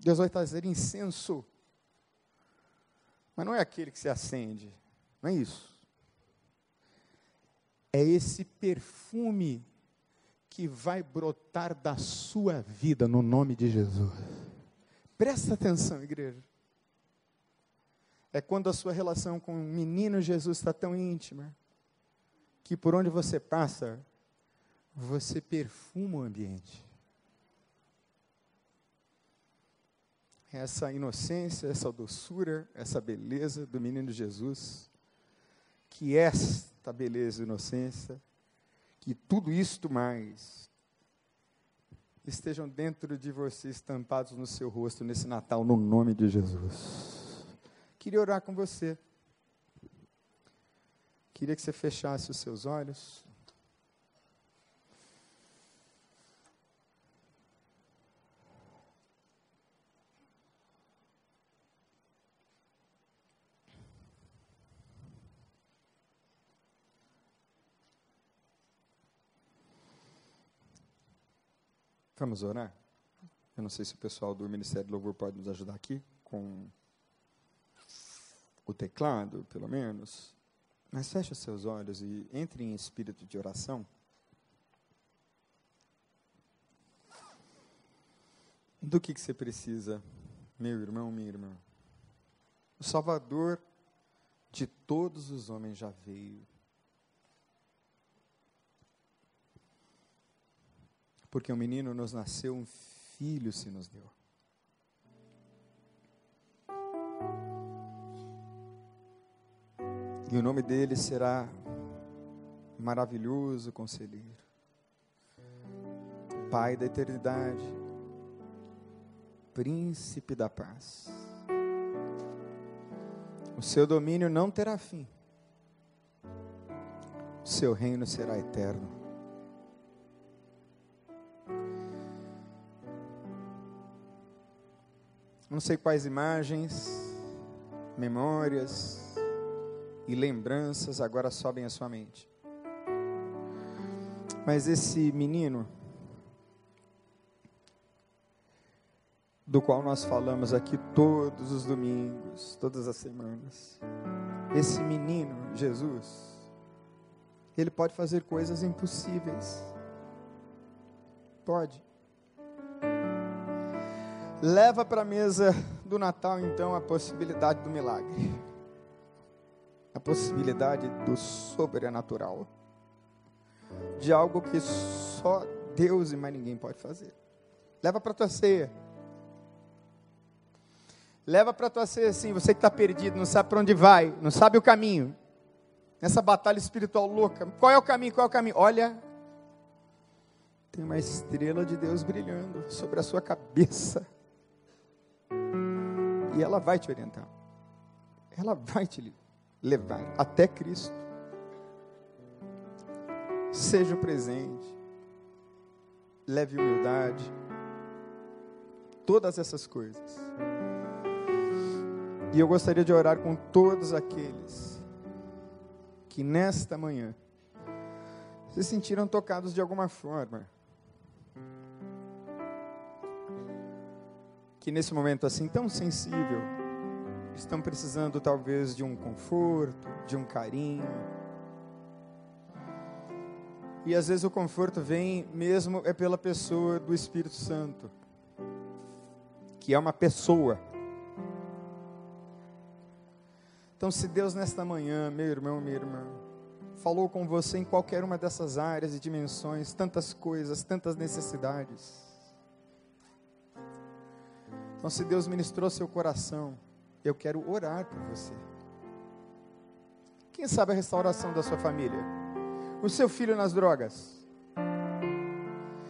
Deus 0.00 0.16
vai 0.16 0.30
trazer 0.30 0.64
incenso 0.64 1.44
mas 3.38 3.46
não 3.46 3.54
é 3.54 3.60
aquele 3.60 3.92
que 3.92 3.98
se 4.00 4.08
acende, 4.08 4.68
não 5.22 5.30
é 5.30 5.32
isso. 5.32 5.72
É 7.92 8.02
esse 8.02 8.44
perfume 8.44 9.64
que 10.50 10.66
vai 10.66 11.04
brotar 11.04 11.72
da 11.72 11.96
sua 11.96 12.62
vida 12.62 13.06
no 13.06 13.22
nome 13.22 13.54
de 13.54 13.70
Jesus. 13.70 14.12
Presta 15.16 15.54
atenção, 15.54 16.02
igreja. 16.02 16.42
É 18.32 18.40
quando 18.40 18.68
a 18.68 18.72
sua 18.72 18.90
relação 18.90 19.38
com 19.38 19.52
o 19.52 19.64
menino 19.64 20.20
Jesus 20.20 20.58
está 20.58 20.72
tão 20.72 20.96
íntima, 20.96 21.54
que 22.64 22.76
por 22.76 22.92
onde 22.92 23.08
você 23.08 23.38
passa, 23.38 24.04
você 25.06 25.40
perfuma 25.40 26.18
o 26.18 26.22
ambiente. 26.22 26.88
essa 30.52 30.90
inocência, 30.92 31.66
essa 31.68 31.92
doçura, 31.92 32.68
essa 32.74 33.00
beleza 33.00 33.66
do 33.66 33.80
menino 33.80 34.10
Jesus, 34.10 34.90
que 35.90 36.16
esta 36.16 36.92
beleza 36.92 37.42
e 37.42 37.44
inocência, 37.44 38.20
que 38.98 39.14
tudo 39.14 39.52
isto 39.52 39.90
mais 39.90 40.70
estejam 42.26 42.68
dentro 42.68 43.18
de 43.18 43.30
você, 43.30 43.68
estampados 43.68 44.32
no 44.32 44.46
seu 44.46 44.68
rosto 44.68 45.04
nesse 45.04 45.26
Natal, 45.26 45.64
no 45.64 45.76
nome 45.76 46.14
de 46.14 46.28
Jesus. 46.28 47.44
Queria 47.98 48.20
orar 48.20 48.40
com 48.40 48.54
você. 48.54 48.98
Queria 51.32 51.54
que 51.54 51.62
você 51.62 51.72
fechasse 51.72 52.30
os 52.30 52.36
seus 52.36 52.66
olhos. 52.66 53.24
Vamos 72.18 72.42
orar? 72.42 72.74
Eu 73.56 73.62
não 73.62 73.70
sei 73.70 73.84
se 73.84 73.94
o 73.94 73.98
pessoal 73.98 74.34
do 74.34 74.48
Ministério 74.48 74.88
do 74.88 74.90
Louvor 74.90 75.14
pode 75.14 75.38
nos 75.38 75.46
ajudar 75.46 75.76
aqui 75.76 76.02
com 76.24 76.68
o 78.66 78.74
teclado, 78.74 79.46
pelo 79.48 79.68
menos. 79.68 80.34
Mas 80.90 81.12
feche 81.12 81.32
seus 81.36 81.64
olhos 81.64 82.02
e 82.02 82.28
entre 82.32 82.64
em 82.64 82.74
espírito 82.74 83.24
de 83.24 83.38
oração. 83.38 83.86
Do 88.82 89.00
que, 89.00 89.14
que 89.14 89.20
você 89.20 89.32
precisa, 89.32 90.02
meu 90.58 90.80
irmão, 90.80 91.12
minha 91.12 91.28
irmã? 91.28 91.56
O 92.80 92.84
Salvador 92.84 93.62
de 94.50 94.66
todos 94.66 95.30
os 95.30 95.50
homens 95.50 95.78
já 95.78 95.90
veio. 96.04 96.44
Porque 101.30 101.52
um 101.52 101.56
menino 101.56 101.92
nos 101.92 102.12
nasceu, 102.12 102.54
um 102.54 102.64
filho 103.18 103.52
se 103.52 103.70
nos 103.70 103.88
deu. 103.88 104.10
E 110.30 110.36
o 110.36 110.42
nome 110.42 110.60
dele 110.60 110.94
será 110.94 111.48
maravilhoso 112.78 113.72
conselheiro, 113.72 114.36
Pai 116.50 116.76
da 116.76 116.86
eternidade, 116.86 117.64
Príncipe 119.54 120.34
da 120.34 120.48
paz. 120.48 121.08
O 123.56 123.62
seu 123.62 123.86
domínio 123.86 124.30
não 124.30 124.50
terá 124.50 124.78
fim, 124.78 125.08
o 127.42 127.48
seu 127.48 127.72
reino 127.72 128.06
será 128.06 128.38
eterno. 128.38 128.97
Não 135.50 135.60
sei 135.60 135.76
quais 135.78 136.04
imagens, 136.04 136.90
memórias 137.96 139.14
e 140.06 140.14
lembranças 140.14 141.00
agora 141.00 141.30
sobem 141.30 141.64
à 141.64 141.70
sua 141.70 141.88
mente. 141.88 142.28
Mas 144.44 144.68
esse 144.68 145.10
menino, 145.12 145.66
do 149.46 149.62
qual 149.62 149.82
nós 149.82 150.04
falamos 150.04 150.52
aqui 150.52 150.76
todos 150.94 151.50
os 151.50 151.64
domingos, 151.64 152.54
todas 152.56 152.86
as 152.86 152.96
semanas, 152.96 153.80
esse 154.54 154.80
menino, 154.82 155.34
Jesus, 155.54 156.38
ele 157.56 157.70
pode 157.70 157.94
fazer 157.94 158.22
coisas 158.22 158.62
impossíveis. 158.62 159.64
Pode. 161.44 161.87
Leva 164.40 164.84
para 164.84 165.02
a 165.02 165.04
mesa 165.04 165.52
do 165.84 165.98
Natal, 165.98 166.38
então, 166.38 166.72
a 166.72 166.80
possibilidade 166.80 167.60
do 167.60 167.68
milagre, 167.68 168.32
a 169.92 169.98
possibilidade 169.98 170.88
do 171.04 171.16
sobrenatural, 171.16 172.46
de 173.98 174.12
algo 174.12 174.40
que 174.40 174.60
só 174.60 175.42
Deus 175.74 176.12
e 176.12 176.16
mais 176.16 176.32
ninguém 176.32 176.56
pode 176.56 176.78
fazer. 176.78 177.12
Leva 177.82 178.00
para 178.00 178.12
a 178.12 178.14
tua 178.14 178.28
ceia. 178.28 178.70
Leva 181.26 181.52
para 181.52 181.66
a 181.66 181.70
tua 181.70 181.86
ceia 181.86 182.10
assim, 182.10 182.32
você 182.32 182.54
que 182.54 182.58
está 182.58 182.70
perdido, 182.70 183.16
não 183.16 183.26
sabe 183.26 183.48
para 183.48 183.58
onde 183.58 183.74
vai, 183.74 184.14
não 184.22 184.30
sabe 184.30 184.56
o 184.56 184.62
caminho. 184.62 185.16
Nessa 186.00 186.22
batalha 186.22 186.58
espiritual 186.58 187.08
louca. 187.08 187.44
Qual 187.58 187.72
é 187.72 187.76
o 187.76 187.82
caminho? 187.82 188.14
Qual 188.14 188.24
é 188.24 188.28
o 188.28 188.30
caminho? 188.30 188.54
Olha, 188.56 188.96
tem 190.70 190.84
uma 190.84 190.96
estrela 190.96 191.64
de 191.64 191.76
Deus 191.76 192.04
brilhando 192.04 192.70
sobre 192.70 193.00
a 193.00 193.02
sua 193.02 193.20
cabeça 193.20 194.06
e 196.38 196.42
ela 196.42 196.60
vai 196.60 196.78
te 196.78 196.88
orientar. 196.88 197.28
Ela 198.36 198.54
vai 198.54 198.86
te 198.86 199.12
levar 199.60 200.00
até 200.16 200.46
Cristo. 200.46 200.94
Seja 203.52 203.96
presente. 203.96 204.76
Leve 206.24 206.56
humildade. 206.56 207.24
Todas 209.04 209.36
essas 209.36 209.66
coisas. 209.66 210.16
E 212.32 212.38
eu 212.38 212.46
gostaria 212.46 212.84
de 212.84 212.92
orar 212.92 213.18
com 213.18 213.34
todos 213.34 213.92
aqueles 213.92 214.80
que 216.08 216.22
nesta 216.22 216.78
manhã 216.78 217.14
se 218.50 218.62
sentiram 218.62 219.08
tocados 219.08 219.52
de 219.52 219.60
alguma 219.60 219.88
forma 219.88 220.48
que 224.68 224.72
nesse 224.72 224.92
momento 224.92 225.24
assim 225.24 225.48
tão 225.48 225.66
sensível, 225.66 226.42
estão 227.34 227.58
precisando 227.58 228.20
talvez 228.20 228.76
de 228.76 228.84
um 228.84 228.94
conforto, 228.94 229.88
de 230.06 230.14
um 230.14 230.26
carinho. 230.26 230.84
E 233.86 233.94
às 233.94 234.08
vezes 234.08 234.24
o 234.24 234.30
conforto 234.30 234.82
vem 234.82 235.26
mesmo 235.32 235.80
é 235.86 235.94
pela 235.94 236.18
pessoa 236.18 236.78
do 236.78 236.92
Espírito 236.92 237.34
Santo, 237.34 237.90
que 239.58 239.72
é 239.72 239.78
uma 239.78 239.90
pessoa. 239.90 240.60
Então, 243.74 243.90
se 243.90 244.06
Deus 244.06 244.34
nesta 244.34 244.66
manhã, 244.66 245.10
meu 245.10 245.28
irmão, 245.28 245.62
minha 245.62 245.76
irmã, 245.76 246.04
falou 246.76 247.08
com 247.08 247.26
você 247.26 247.56
em 247.56 247.64
qualquer 247.64 248.04
uma 248.04 248.18
dessas 248.18 248.58
áreas 248.58 248.94
e 248.94 249.00
dimensões, 249.00 249.72
tantas 249.72 250.12
coisas, 250.12 250.62
tantas 250.62 250.94
necessidades. 250.94 252.07
Então, 254.78 254.88
se 254.88 255.04
Deus 255.04 255.26
ministrou 255.26 255.68
seu 255.68 255.88
coração, 255.88 256.56
eu 257.04 257.14
quero 257.14 257.48
orar 257.50 257.84
por 257.84 257.98
você. 258.02 258.32
Quem 260.32 260.46
sabe 260.46 260.72
a 260.72 260.74
restauração 260.74 261.32
da 261.32 261.42
sua 261.42 261.58
família? 261.58 261.98
O 262.82 262.88
seu 262.88 263.08
filho 263.08 263.36
nas 263.36 263.52
drogas? 263.52 264.16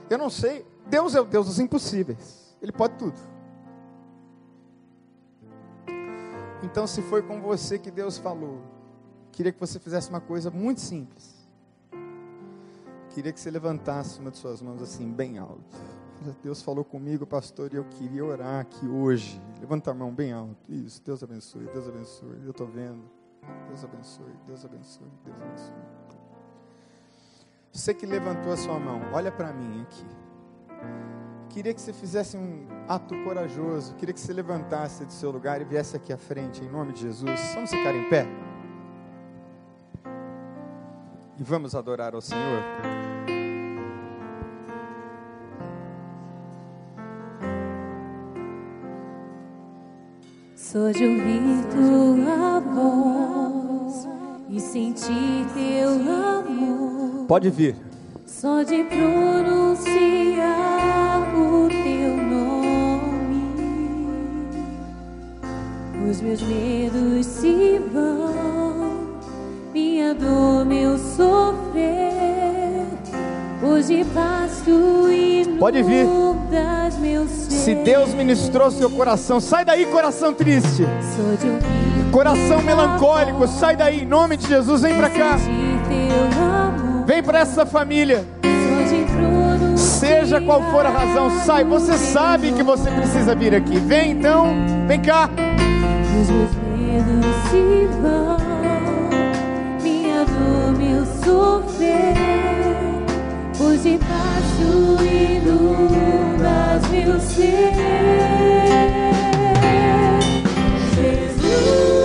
Eu 0.09 0.17
não 0.17 0.31
sei. 0.31 0.67
Deus 0.87 1.15
é 1.15 1.21
o 1.21 1.25
Deus 1.25 1.47
dos 1.47 1.59
impossíveis. 1.59 2.57
Ele 2.63 2.73
pode 2.73 2.95
tudo. 2.95 3.19
Então, 6.63 6.87
se 6.87 7.03
foi 7.03 7.23
com 7.23 7.41
você 7.43 7.79
que 7.79 7.91
Deus 7.91 8.17
falou, 8.17 8.61
queria 9.31 9.53
que 9.53 9.61
você 9.61 9.79
fizesse 9.79 10.09
uma 10.09 10.21
coisa 10.21 10.51
muito 10.51 10.81
simples. 10.81 11.37
Queria 13.11 13.33
que 13.33 13.41
você 13.41 13.51
levantasse 13.51 14.19
uma 14.19 14.31
de 14.31 14.39
suas 14.39 14.63
mãos 14.63 14.83
assim, 14.83 15.13
bem 15.13 15.39
alto. 15.39 15.77
Deus 16.43 16.63
falou 16.63 16.85
comigo, 16.85 17.27
pastor, 17.27 17.73
e 17.73 17.77
eu 17.77 17.85
queria 17.85 18.25
orar 18.25 18.61
aqui 18.61 18.87
hoje. 18.87 19.41
Levanta 19.61 19.91
a 19.91 19.95
mão 19.95 20.13
bem 20.13 20.33
alto. 20.33 20.57
Isso, 20.69 21.03
Deus 21.05 21.23
abençoe, 21.23 21.65
Deus 21.73 21.89
abençoe. 21.89 22.41
Eu 22.45 22.51
estou 22.51 22.67
vendo. 22.67 23.03
Deus 23.69 23.85
abençoe, 23.85 24.35
Deus 24.47 24.65
abençoe, 24.65 25.09
Deus 25.25 25.37
abençoe. 25.41 25.75
Você 27.73 27.95
que 27.95 28.07
levantou 28.07 28.53
a 28.53 28.57
sua 28.57 28.79
mão, 28.79 29.01
olha 29.13 29.31
para 29.31 29.53
mim 29.53 29.83
aqui. 29.83 30.07
Queria 31.51 31.73
que 31.73 31.81
você 31.81 31.93
fizesse 31.93 32.37
um 32.37 32.67
ato 32.87 33.15
corajoso. 33.25 33.95
Queria 33.95 34.13
que 34.13 34.21
você 34.21 34.33
levantasse 34.33 35.05
do 35.05 35.13
seu 35.13 35.31
lugar 35.31 35.61
e 35.61 35.65
viesse 35.65 35.97
aqui 35.97 36.13
à 36.13 36.19
frente, 36.19 36.63
em 36.63 36.69
nome 36.69 36.93
de 36.93 37.01
Jesus. 37.01 37.41
Vamos 37.55 37.71
ficar 37.71 37.95
em 37.95 38.09
pé? 38.09 38.27
E 41.39 41.43
vamos 41.43 41.75
adorar 41.75 42.15
ao 42.15 42.21
Senhor. 42.21 42.63
Só 50.79 50.93
de 50.93 51.05
ouvir 51.05 51.65
tua 51.73 52.61
voz 52.61 54.09
e 54.49 54.61
sentir 54.61 55.45
teu 55.53 55.91
amor. 55.91 57.27
Pode 57.27 57.51
vir. 57.51 57.75
Só 58.25 58.63
de 58.63 58.85
pronunciar 58.85 60.39
o 61.35 61.69
teu 61.69 62.17
nome, 62.17 63.57
os 66.09 66.21
meus 66.21 66.43
medos 66.43 67.27
se 67.27 67.81
vão, 67.93 69.19
minha 69.75 70.15
dor, 70.15 70.65
meu 70.65 70.97
sofrer. 70.97 72.18
Hoje 73.79 74.05
passo 74.13 75.09
e 75.09 75.57
Pode 75.57 75.81
vir. 75.85 76.05
Se 77.29 77.77
Deus 77.77 78.13
ministrou 78.13 78.73
seu 78.73 78.91
coração, 78.91 79.39
sai 79.39 79.65
daí, 79.65 79.87
coração 79.87 80.35
triste. 80.35 80.85
Coração 82.11 82.61
melancólico, 82.61 83.47
sai 83.47 83.77
daí, 83.77 84.03
em 84.03 84.05
nome 84.05 84.37
de 84.37 84.49
Jesus, 84.49 84.83
vem 84.83 84.97
para 84.97 85.09
cá. 85.09 85.37
Vem 87.07 87.23
para 87.23 87.39
essa 87.39 87.65
família. 87.65 88.27
Seja 89.77 90.41
qual 90.41 90.61
for 90.73 90.85
a 90.85 90.91
razão, 90.91 91.31
sai. 91.47 91.63
Você 91.63 91.97
sabe 91.97 92.51
que 92.51 92.65
você 92.65 92.91
precisa 92.91 93.33
vir 93.37 93.55
aqui. 93.55 93.79
Vem 93.79 94.11
então, 94.11 94.57
vem 94.89 95.01
cá. 95.01 95.31
Os 96.21 96.31
meus 96.31 96.51
medos 96.77 97.37
se 97.49 97.89
vão, 98.03 98.39
minha 99.81 100.25
dor, 100.25 100.73
meu 100.77 101.07
sofrer. 101.23 102.68
Passo 103.59 105.03
e 105.03 105.39
inundas 105.39 106.89
meu 106.93 107.19
ser. 107.19 107.75
Jesus, 110.95 111.98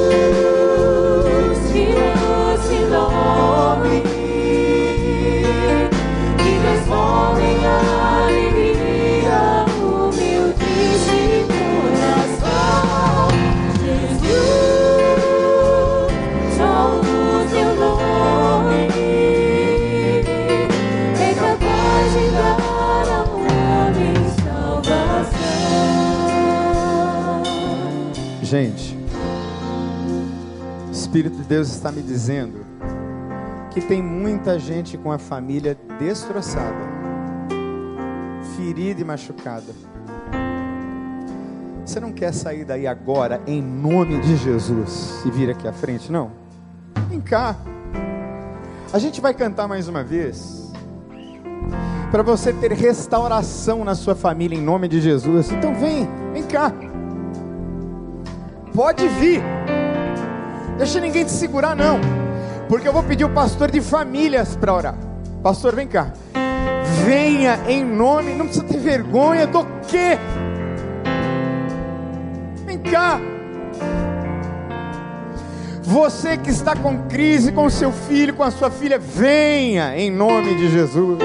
Gente, 28.53 28.95
o 30.87 30.91
Espírito 30.91 31.37
de 31.37 31.43
Deus 31.43 31.69
está 31.69 31.91
me 31.91 32.03
dizendo 32.03 32.63
que 33.71 33.81
tem 33.81 33.99
muita 33.99 34.59
gente 34.59 34.95
com 34.95 35.11
a 35.11 35.17
família 35.17 35.75
destroçada, 35.97 36.77
ferida 38.55 39.01
e 39.01 39.03
machucada. 39.03 39.73
Você 41.83 41.99
não 41.99 42.11
quer 42.11 42.31
sair 42.31 42.63
daí 42.63 42.85
agora 42.85 43.41
em 43.47 43.59
nome 43.59 44.19
de 44.19 44.37
Jesus 44.37 45.23
e 45.25 45.31
vir 45.31 45.49
aqui 45.49 45.67
à 45.67 45.73
frente, 45.73 46.11
não? 46.11 46.29
Vem 47.09 47.21
cá. 47.21 47.55
A 48.93 48.99
gente 48.99 49.19
vai 49.19 49.33
cantar 49.33 49.67
mais 49.67 49.87
uma 49.87 50.03
vez. 50.03 50.71
Para 52.11 52.21
você 52.21 52.53
ter 52.53 52.71
restauração 52.73 53.83
na 53.83 53.95
sua 53.95 54.13
família 54.13 54.55
em 54.55 54.61
nome 54.61 54.87
de 54.87 55.01
Jesus. 55.01 55.51
Então 55.51 55.73
vem, 55.73 56.07
vem 56.31 56.43
cá. 56.43 56.71
Pode 58.73 59.07
vir. 59.07 59.41
Deixa 60.77 60.99
ninguém 60.99 61.23
te 61.23 61.31
segurar, 61.31 61.75
não. 61.75 61.99
Porque 62.67 62.87
eu 62.87 62.93
vou 62.93 63.03
pedir 63.03 63.23
o 63.23 63.29
pastor 63.29 63.69
de 63.69 63.79
famílias 63.81 64.55
para 64.55 64.73
orar. 64.73 64.95
Pastor, 65.43 65.75
vem 65.75 65.87
cá. 65.87 66.11
Venha 67.05 67.59
em 67.67 67.83
nome, 67.85 68.33
não 68.33 68.45
precisa 68.45 68.65
ter 68.65 68.79
vergonha 68.79 69.45
do 69.45 69.65
quê? 69.87 70.17
Vem 72.65 72.79
cá. 72.79 73.19
Você 75.83 76.37
que 76.37 76.49
está 76.49 76.75
com 76.75 77.03
crise 77.03 77.51
com 77.51 77.69
seu 77.69 77.91
filho, 77.91 78.33
com 78.33 78.43
a 78.43 78.49
sua 78.49 78.71
filha, 78.71 78.97
venha 78.97 79.95
em 79.97 80.09
nome 80.09 80.55
de 80.55 80.71
Jesus. 80.71 81.19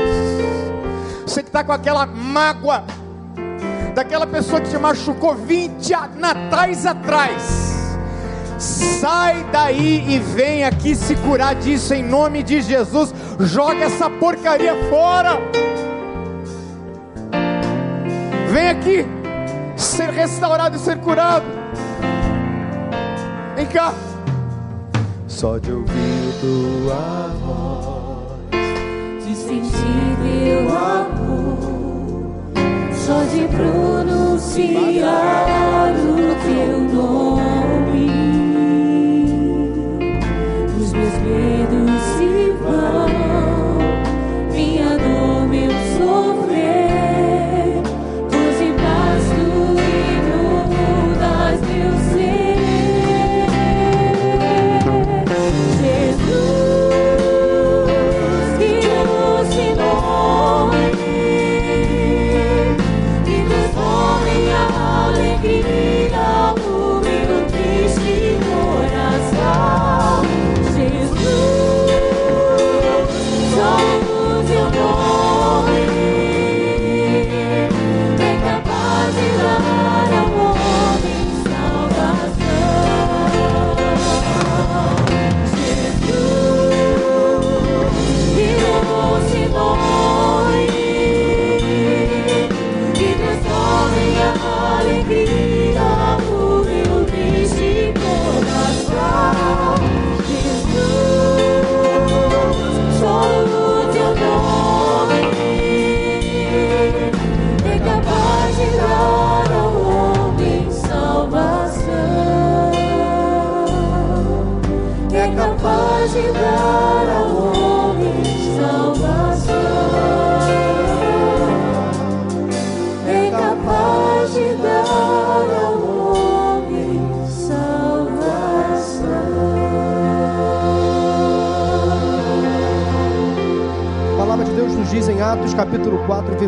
Você 1.22 1.42
que 1.42 1.48
está 1.48 1.64
com 1.64 1.72
aquela 1.72 2.04
mágoa, 2.04 2.84
daquela 3.98 4.28
pessoa 4.28 4.60
que 4.60 4.70
te 4.70 4.78
machucou 4.78 5.34
20 5.34 5.92
a- 5.92 6.08
natais 6.16 6.86
atrás. 6.86 7.98
Sai 8.56 9.44
daí 9.50 10.04
e 10.08 10.18
vem 10.20 10.62
aqui 10.62 10.94
se 10.94 11.16
curar 11.16 11.56
disso 11.56 11.92
em 11.94 12.02
nome 12.04 12.44
de 12.44 12.60
Jesus. 12.62 13.12
Joga 13.40 13.86
essa 13.86 14.08
porcaria 14.08 14.72
fora. 14.88 15.40
Vem 18.52 18.68
aqui 18.68 19.04
ser 19.76 20.10
restaurado 20.10 20.76
e 20.76 20.78
ser 20.78 20.98
curado. 20.98 21.46
Vem 23.56 23.66
cá. 23.66 23.92
Só 25.26 25.58
de 25.58 25.72
ouvir 25.72 26.34
tua 26.40 27.34
voz. 27.44 28.28
de 29.26 29.34
sentir 29.34 30.16
teu 30.22 30.68
amor, 30.68 31.77
só 33.08 33.24
de 33.24 33.48
pronunciar 33.48 35.00
o 35.96 36.36
teu 36.44 36.78
nome, 36.92 37.67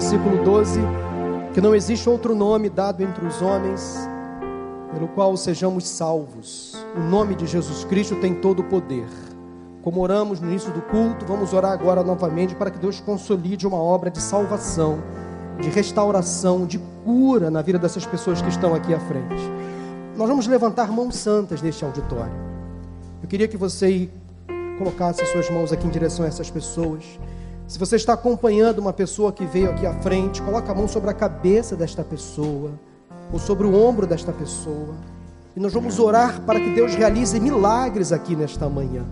versículo 0.01 0.42
12, 0.42 0.80
que 1.53 1.61
não 1.61 1.74
existe 1.74 2.09
outro 2.09 2.34
nome 2.34 2.70
dado 2.70 3.03
entre 3.03 3.22
os 3.26 3.42
homens 3.42 3.98
pelo 4.94 5.07
qual 5.09 5.36
sejamos 5.36 5.86
salvos. 5.86 6.74
O 6.96 7.01
nome 7.01 7.34
de 7.34 7.46
Jesus 7.46 7.84
Cristo 7.84 8.16
tem 8.16 8.34
todo 8.34 8.61
o 8.61 8.64
poder. 8.64 9.07
Como 9.82 10.01
oramos 10.01 10.40
no 10.40 10.48
início 10.48 10.72
do 10.72 10.80
culto, 10.80 11.26
vamos 11.26 11.53
orar 11.53 11.72
agora 11.72 12.03
novamente 12.03 12.55
para 12.55 12.70
que 12.70 12.78
Deus 12.78 12.98
consolide 12.98 13.66
uma 13.66 13.76
obra 13.76 14.11
de 14.11 14.22
salvação, 14.22 15.03
de 15.61 15.68
restauração, 15.68 16.64
de 16.64 16.78
cura 17.05 17.51
na 17.51 17.61
vida 17.61 17.78
dessas 17.78 18.07
pessoas 18.07 18.40
que 18.40 18.48
estão 18.48 18.74
aqui 18.74 18.94
à 18.94 19.01
frente. 19.01 19.42
Nós 20.16 20.26
vamos 20.26 20.46
levantar 20.46 20.90
mãos 20.90 21.14
santas 21.14 21.61
neste 21.61 21.84
auditório. 21.84 22.32
Eu 23.22 23.28
queria 23.28 23.46
que 23.46 23.59
você 23.59 24.09
colocasse 24.78 25.26
suas 25.26 25.51
mãos 25.51 25.70
aqui 25.70 25.86
em 25.86 25.90
direção 25.90 26.24
a 26.24 26.28
essas 26.28 26.48
pessoas. 26.48 27.05
Se 27.71 27.79
você 27.79 27.95
está 27.95 28.14
acompanhando 28.14 28.81
uma 28.81 28.93
pessoa 28.93 29.31
que 29.31 29.47
veio 29.47 29.71
aqui 29.71 29.87
à 29.87 29.95
frente, 30.03 30.43
coloque 30.43 30.68
a 30.68 30.75
mão 30.75 30.89
sobre 30.89 31.09
a 31.09 31.14
cabeça 31.14 31.77
desta 31.77 32.03
pessoa 32.03 32.73
ou 33.33 33.39
sobre 33.39 33.64
o 33.64 33.81
ombro 33.81 34.09
desta 34.09 34.33
pessoa. 34.33 34.97
E 35.55 35.61
nós 35.61 35.73
vamos 35.73 36.01
orar 36.01 36.41
para 36.41 36.59
que 36.59 36.75
Deus 36.75 36.97
realize 36.97 37.39
milagres 37.39 38.11
aqui 38.11 38.35
nesta 38.35 38.68
manhã. 38.68 39.05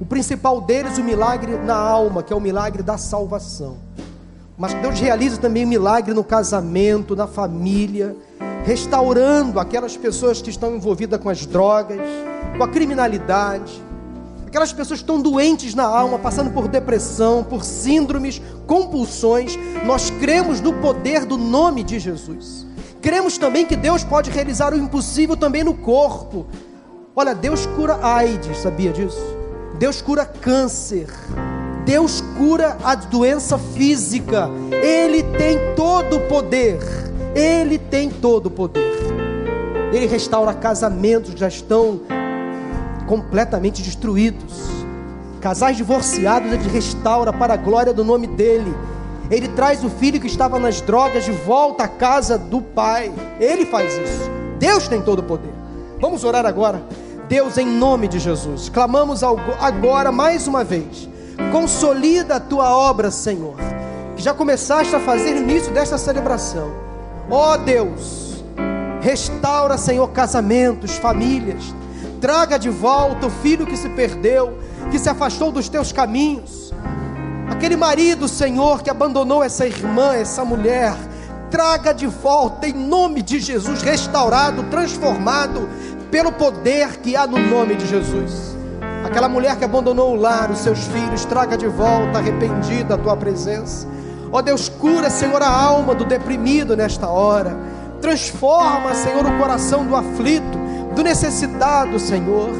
O 0.00 0.06
principal 0.06 0.60
deles, 0.60 0.96
o 0.96 1.02
milagre 1.02 1.56
na 1.56 1.74
alma, 1.74 2.22
que 2.22 2.32
é 2.32 2.36
o 2.36 2.40
milagre 2.40 2.84
da 2.84 2.96
salvação. 2.96 3.78
Mas 4.56 4.74
que 4.74 4.80
Deus 4.80 5.00
realize 5.00 5.40
também 5.40 5.64
o 5.64 5.68
milagre 5.68 6.14
no 6.14 6.22
casamento, 6.22 7.16
na 7.16 7.26
família, 7.26 8.14
restaurando 8.64 9.58
aquelas 9.58 9.96
pessoas 9.96 10.40
que 10.40 10.50
estão 10.50 10.76
envolvidas 10.76 11.20
com 11.20 11.28
as 11.28 11.44
drogas, 11.44 11.98
com 12.56 12.62
a 12.62 12.68
criminalidade, 12.68 13.87
aquelas 14.48 14.72
pessoas 14.72 15.00
que 15.00 15.04
estão 15.04 15.20
doentes 15.20 15.74
na 15.74 15.84
alma, 15.84 16.18
passando 16.18 16.50
por 16.50 16.68
depressão, 16.68 17.44
por 17.44 17.62
síndromes, 17.64 18.40
compulsões. 18.66 19.56
Nós 19.84 20.10
cremos 20.10 20.60
no 20.60 20.72
poder 20.74 21.26
do 21.26 21.36
nome 21.36 21.84
de 21.84 21.98
Jesus. 21.98 22.66
Cremos 23.00 23.36
também 23.36 23.66
que 23.66 23.76
Deus 23.76 24.02
pode 24.02 24.30
realizar 24.30 24.72
o 24.72 24.76
impossível 24.76 25.36
também 25.36 25.62
no 25.62 25.74
corpo. 25.74 26.46
Olha, 27.14 27.34
Deus 27.34 27.66
cura 27.66 27.98
AIDS, 28.02 28.58
sabia 28.58 28.90
disso? 28.90 29.22
Deus 29.78 30.00
cura 30.00 30.24
câncer. 30.24 31.08
Deus 31.84 32.22
cura 32.38 32.78
a 32.82 32.94
doença 32.94 33.58
física. 33.58 34.48
Ele 34.82 35.22
tem 35.22 35.74
todo 35.76 36.16
o 36.16 36.20
poder. 36.20 36.78
Ele 37.34 37.78
tem 37.78 38.08
todo 38.08 38.46
o 38.46 38.50
poder. 38.50 38.96
Ele 39.92 40.06
restaura 40.06 40.54
casamentos 40.54 41.34
que 41.34 41.40
já 41.40 41.48
estão 41.48 42.00
completamente 43.08 43.82
destruídos. 43.82 44.68
Casais 45.40 45.76
divorciados, 45.76 46.52
ele 46.52 46.68
restaura 46.68 47.32
para 47.32 47.54
a 47.54 47.56
glória 47.56 47.92
do 47.92 48.04
nome 48.04 48.26
dele. 48.26 48.72
Ele 49.30 49.48
traz 49.48 49.82
o 49.82 49.90
filho 49.90 50.20
que 50.20 50.26
estava 50.26 50.58
nas 50.58 50.80
drogas 50.80 51.24
de 51.24 51.32
volta 51.32 51.84
à 51.84 51.88
casa 51.88 52.38
do 52.38 52.60
pai. 52.60 53.12
Ele 53.40 53.66
faz 53.66 53.92
isso. 53.94 54.30
Deus 54.58 54.86
tem 54.86 55.00
todo 55.00 55.20
o 55.20 55.22
poder. 55.22 55.52
Vamos 56.00 56.22
orar 56.22 56.46
agora. 56.46 56.82
Deus, 57.28 57.58
em 57.58 57.66
nome 57.66 58.08
de 58.08 58.18
Jesus, 58.18 58.68
clamamos 58.68 59.22
agora 59.22 60.12
mais 60.12 60.46
uma 60.46 60.64
vez. 60.64 61.08
Consolida 61.52 62.36
a 62.36 62.40
tua 62.40 62.74
obra, 62.74 63.10
Senhor, 63.10 63.54
que 64.16 64.22
já 64.22 64.32
começaste 64.32 64.94
a 64.94 65.00
fazer 65.00 65.34
no 65.34 65.42
início 65.42 65.72
desta 65.72 65.98
celebração. 65.98 66.72
Ó 67.30 67.52
oh, 67.52 67.58
Deus, 67.58 68.42
restaura, 69.00 69.76
Senhor, 69.76 70.08
casamentos, 70.08 70.96
famílias. 70.96 71.74
Traga 72.20 72.58
de 72.58 72.70
volta 72.70 73.26
o 73.26 73.30
filho 73.30 73.66
que 73.66 73.76
se 73.76 73.88
perdeu, 73.90 74.58
que 74.90 74.98
se 74.98 75.08
afastou 75.08 75.52
dos 75.52 75.68
teus 75.68 75.92
caminhos 75.92 76.68
Aquele 77.50 77.76
marido, 77.76 78.28
Senhor, 78.28 78.82
que 78.82 78.90
abandonou 78.90 79.42
essa 79.42 79.66
irmã, 79.66 80.14
essa 80.14 80.44
mulher, 80.44 80.94
traga 81.50 81.92
de 81.92 82.06
volta 82.06 82.68
em 82.68 82.72
nome 82.72 83.22
de 83.22 83.40
Jesus, 83.40 83.82
restaurado, 83.82 84.62
transformado 84.64 85.68
pelo 86.10 86.30
poder 86.30 86.98
que 86.98 87.16
há 87.16 87.26
no 87.26 87.38
nome 87.38 87.74
de 87.74 87.86
Jesus. 87.86 88.56
Aquela 89.04 89.28
mulher 89.28 89.56
que 89.56 89.64
abandonou 89.64 90.12
o 90.12 90.14
lar, 90.14 90.50
os 90.50 90.58
seus 90.58 90.78
filhos, 90.88 91.24
traga 91.24 91.56
de 91.56 91.66
volta 91.66 92.18
arrependida 92.18 92.94
a 92.94 92.98
tua 92.98 93.16
presença. 93.16 93.88
Ó 94.30 94.38
oh 94.38 94.42
Deus, 94.42 94.68
cura, 94.68 95.08
Senhor, 95.08 95.42
a 95.42 95.50
alma 95.50 95.94
do 95.94 96.04
deprimido 96.04 96.76
nesta 96.76 97.08
hora. 97.08 97.58
Transforma, 98.00 98.94
Senhor, 98.94 99.24
o 99.24 99.38
coração 99.38 99.86
do 99.86 99.96
aflito, 99.96 100.57
do 100.98 101.04
necessitado, 101.04 101.96
Senhor. 102.00 102.50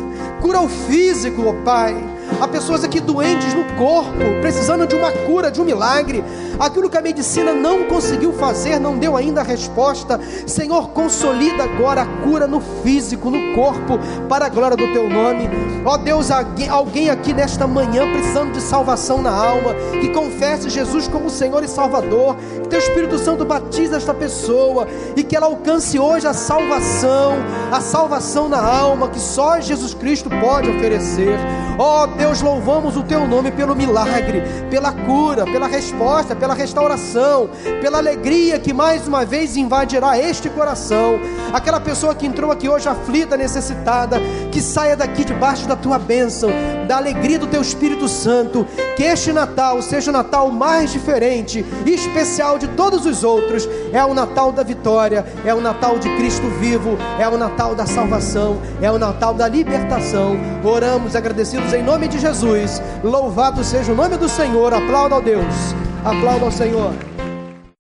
Cura 0.41 0.61
o 0.61 0.69
físico, 0.69 1.43
ó 1.45 1.53
Pai 1.65 2.18
Há 2.41 2.47
pessoas 2.47 2.85
aqui 2.85 3.01
doentes 3.01 3.53
no 3.55 3.65
corpo, 3.77 4.13
precisando 4.41 4.87
de 4.87 4.95
uma 4.95 5.11
cura, 5.11 5.51
de 5.51 5.61
um 5.61 5.65
milagre. 5.65 6.23
Aquilo 6.59 6.89
que 6.89 6.97
a 6.97 7.01
medicina 7.01 7.53
não 7.53 7.85
conseguiu 7.85 8.33
fazer, 8.33 8.79
não 8.79 8.99
deu 8.99 9.17
ainda 9.17 9.41
a 9.41 9.45
resposta. 9.45 10.21
Senhor, 10.47 10.91
consolida 10.91 11.65
agora 11.65 12.03
a 12.03 12.07
cura 12.23 12.47
no 12.47 12.61
físico, 12.61 13.31
no 13.31 13.55
corpo, 13.55 13.99
para 14.29 14.47
a 14.47 14.49
glória 14.49 14.77
do 14.77 14.93
teu 14.93 15.09
nome. 15.09 15.49
Ó 15.85 15.97
Deus, 15.97 16.29
alguém 16.31 17.11
aqui 17.11 17.33
nesta 17.33 17.67
manhã 17.67 18.11
precisando 18.13 18.53
de 18.53 18.61
salvação 18.61 19.23
na 19.23 19.31
alma, 19.31 19.75
que 20.01 20.09
confesse 20.11 20.69
Jesus 20.69 21.09
como 21.09 21.31
Senhor 21.31 21.63
e 21.65 21.69
Salvador. 21.69 22.37
Que 22.63 22.69
teu 22.69 22.79
Espírito 22.79 23.19
Santo 23.19 23.45
batize 23.45 23.95
esta 23.95 24.15
pessoa 24.15 24.87
e 25.17 25.23
que 25.23 25.37
ela 25.37 25.47
alcance 25.47 25.99
hoje 25.99 26.27
a 26.27 26.35
salvação, 26.35 27.37
a 27.73 27.81
salvação 27.81 28.49
na 28.49 28.61
alma 28.61 29.09
que 29.09 29.21
só 29.21 29.61
Jesus 29.61 29.95
Cristo 29.95 30.29
pode 30.41 30.71
oferecer. 30.71 31.39
Ó 31.79 32.07
Deus, 32.19 32.43
louvamos 32.43 32.97
o 32.97 33.05
teu 33.05 33.29
nome 33.29 33.53
pelo 33.53 33.77
milagre, 33.77 34.43
pela 34.69 34.91
cura, 34.91 35.45
pela 35.45 35.69
resposta, 35.69 36.35
pela 36.35 36.53
restauração, 36.53 37.49
pela 37.81 37.99
alegria 37.99 38.59
que 38.59 38.73
mais 38.73 39.07
uma 39.07 39.25
vez 39.25 39.57
invadirá 39.57 40.19
este 40.19 40.51
coração. 40.51 41.21
Aquela 41.53 41.79
pessoa 41.79 42.17
que 42.17 42.27
entrou 42.27 42.51
aqui 42.51 42.69
hoje 42.69 42.89
aflita, 42.89 43.37
necessitada, 43.37 44.21
que 44.51 44.61
saia 44.61 44.97
daqui 44.97 45.25
debaixo 45.25 45.69
da 45.69 45.77
tua 45.77 45.97
bênção, 45.97 46.51
da 46.89 46.97
alegria 46.97 47.39
do 47.39 47.47
teu 47.47 47.63
Espírito 47.63 48.09
Santo. 48.09 48.67
Que 48.97 49.05
este 49.05 49.33
Natal 49.33 49.81
seja 49.81 50.11
o 50.11 50.13
Natal 50.13 50.51
mais 50.51 50.91
diferente 50.91 51.65
e 51.87 51.95
especial 51.95 52.59
de 52.59 52.67
todos 52.69 53.07
os 53.07 53.23
outros. 53.23 53.69
É 53.93 54.05
o 54.05 54.13
Natal 54.13 54.51
da 54.51 54.65
vitória, 54.65 55.25
é 55.45 55.55
o 55.55 55.61
Natal 55.61 56.01
de 56.01 56.09
Cristo 56.17 56.49
vivo, 56.59 56.99
é 57.17 57.29
o 57.29 57.39
Natal 57.39 57.77
da 57.77 57.87
salvação, 57.87 58.59
é 58.83 58.91
o 58.91 58.99
Natal 58.99 59.35
da 59.35 59.47
libertação. 59.47 60.37
Oramos 60.65 61.15
agradecidos 61.15 61.73
em 61.73 61.83
de 62.09 62.19
Jesus. 62.19 62.83
Louvado 63.05 63.63
seja 63.63 63.93
o 63.93 63.97
nome 63.97 64.17
do 64.17 64.29
Senhor. 64.29 64.73
Aplauda 64.73 65.15
ao 65.15 65.23
Deus. 65.23 65.55
Aplauda 66.05 66.47
ao 66.47 66.53
Senhor. 66.53 66.93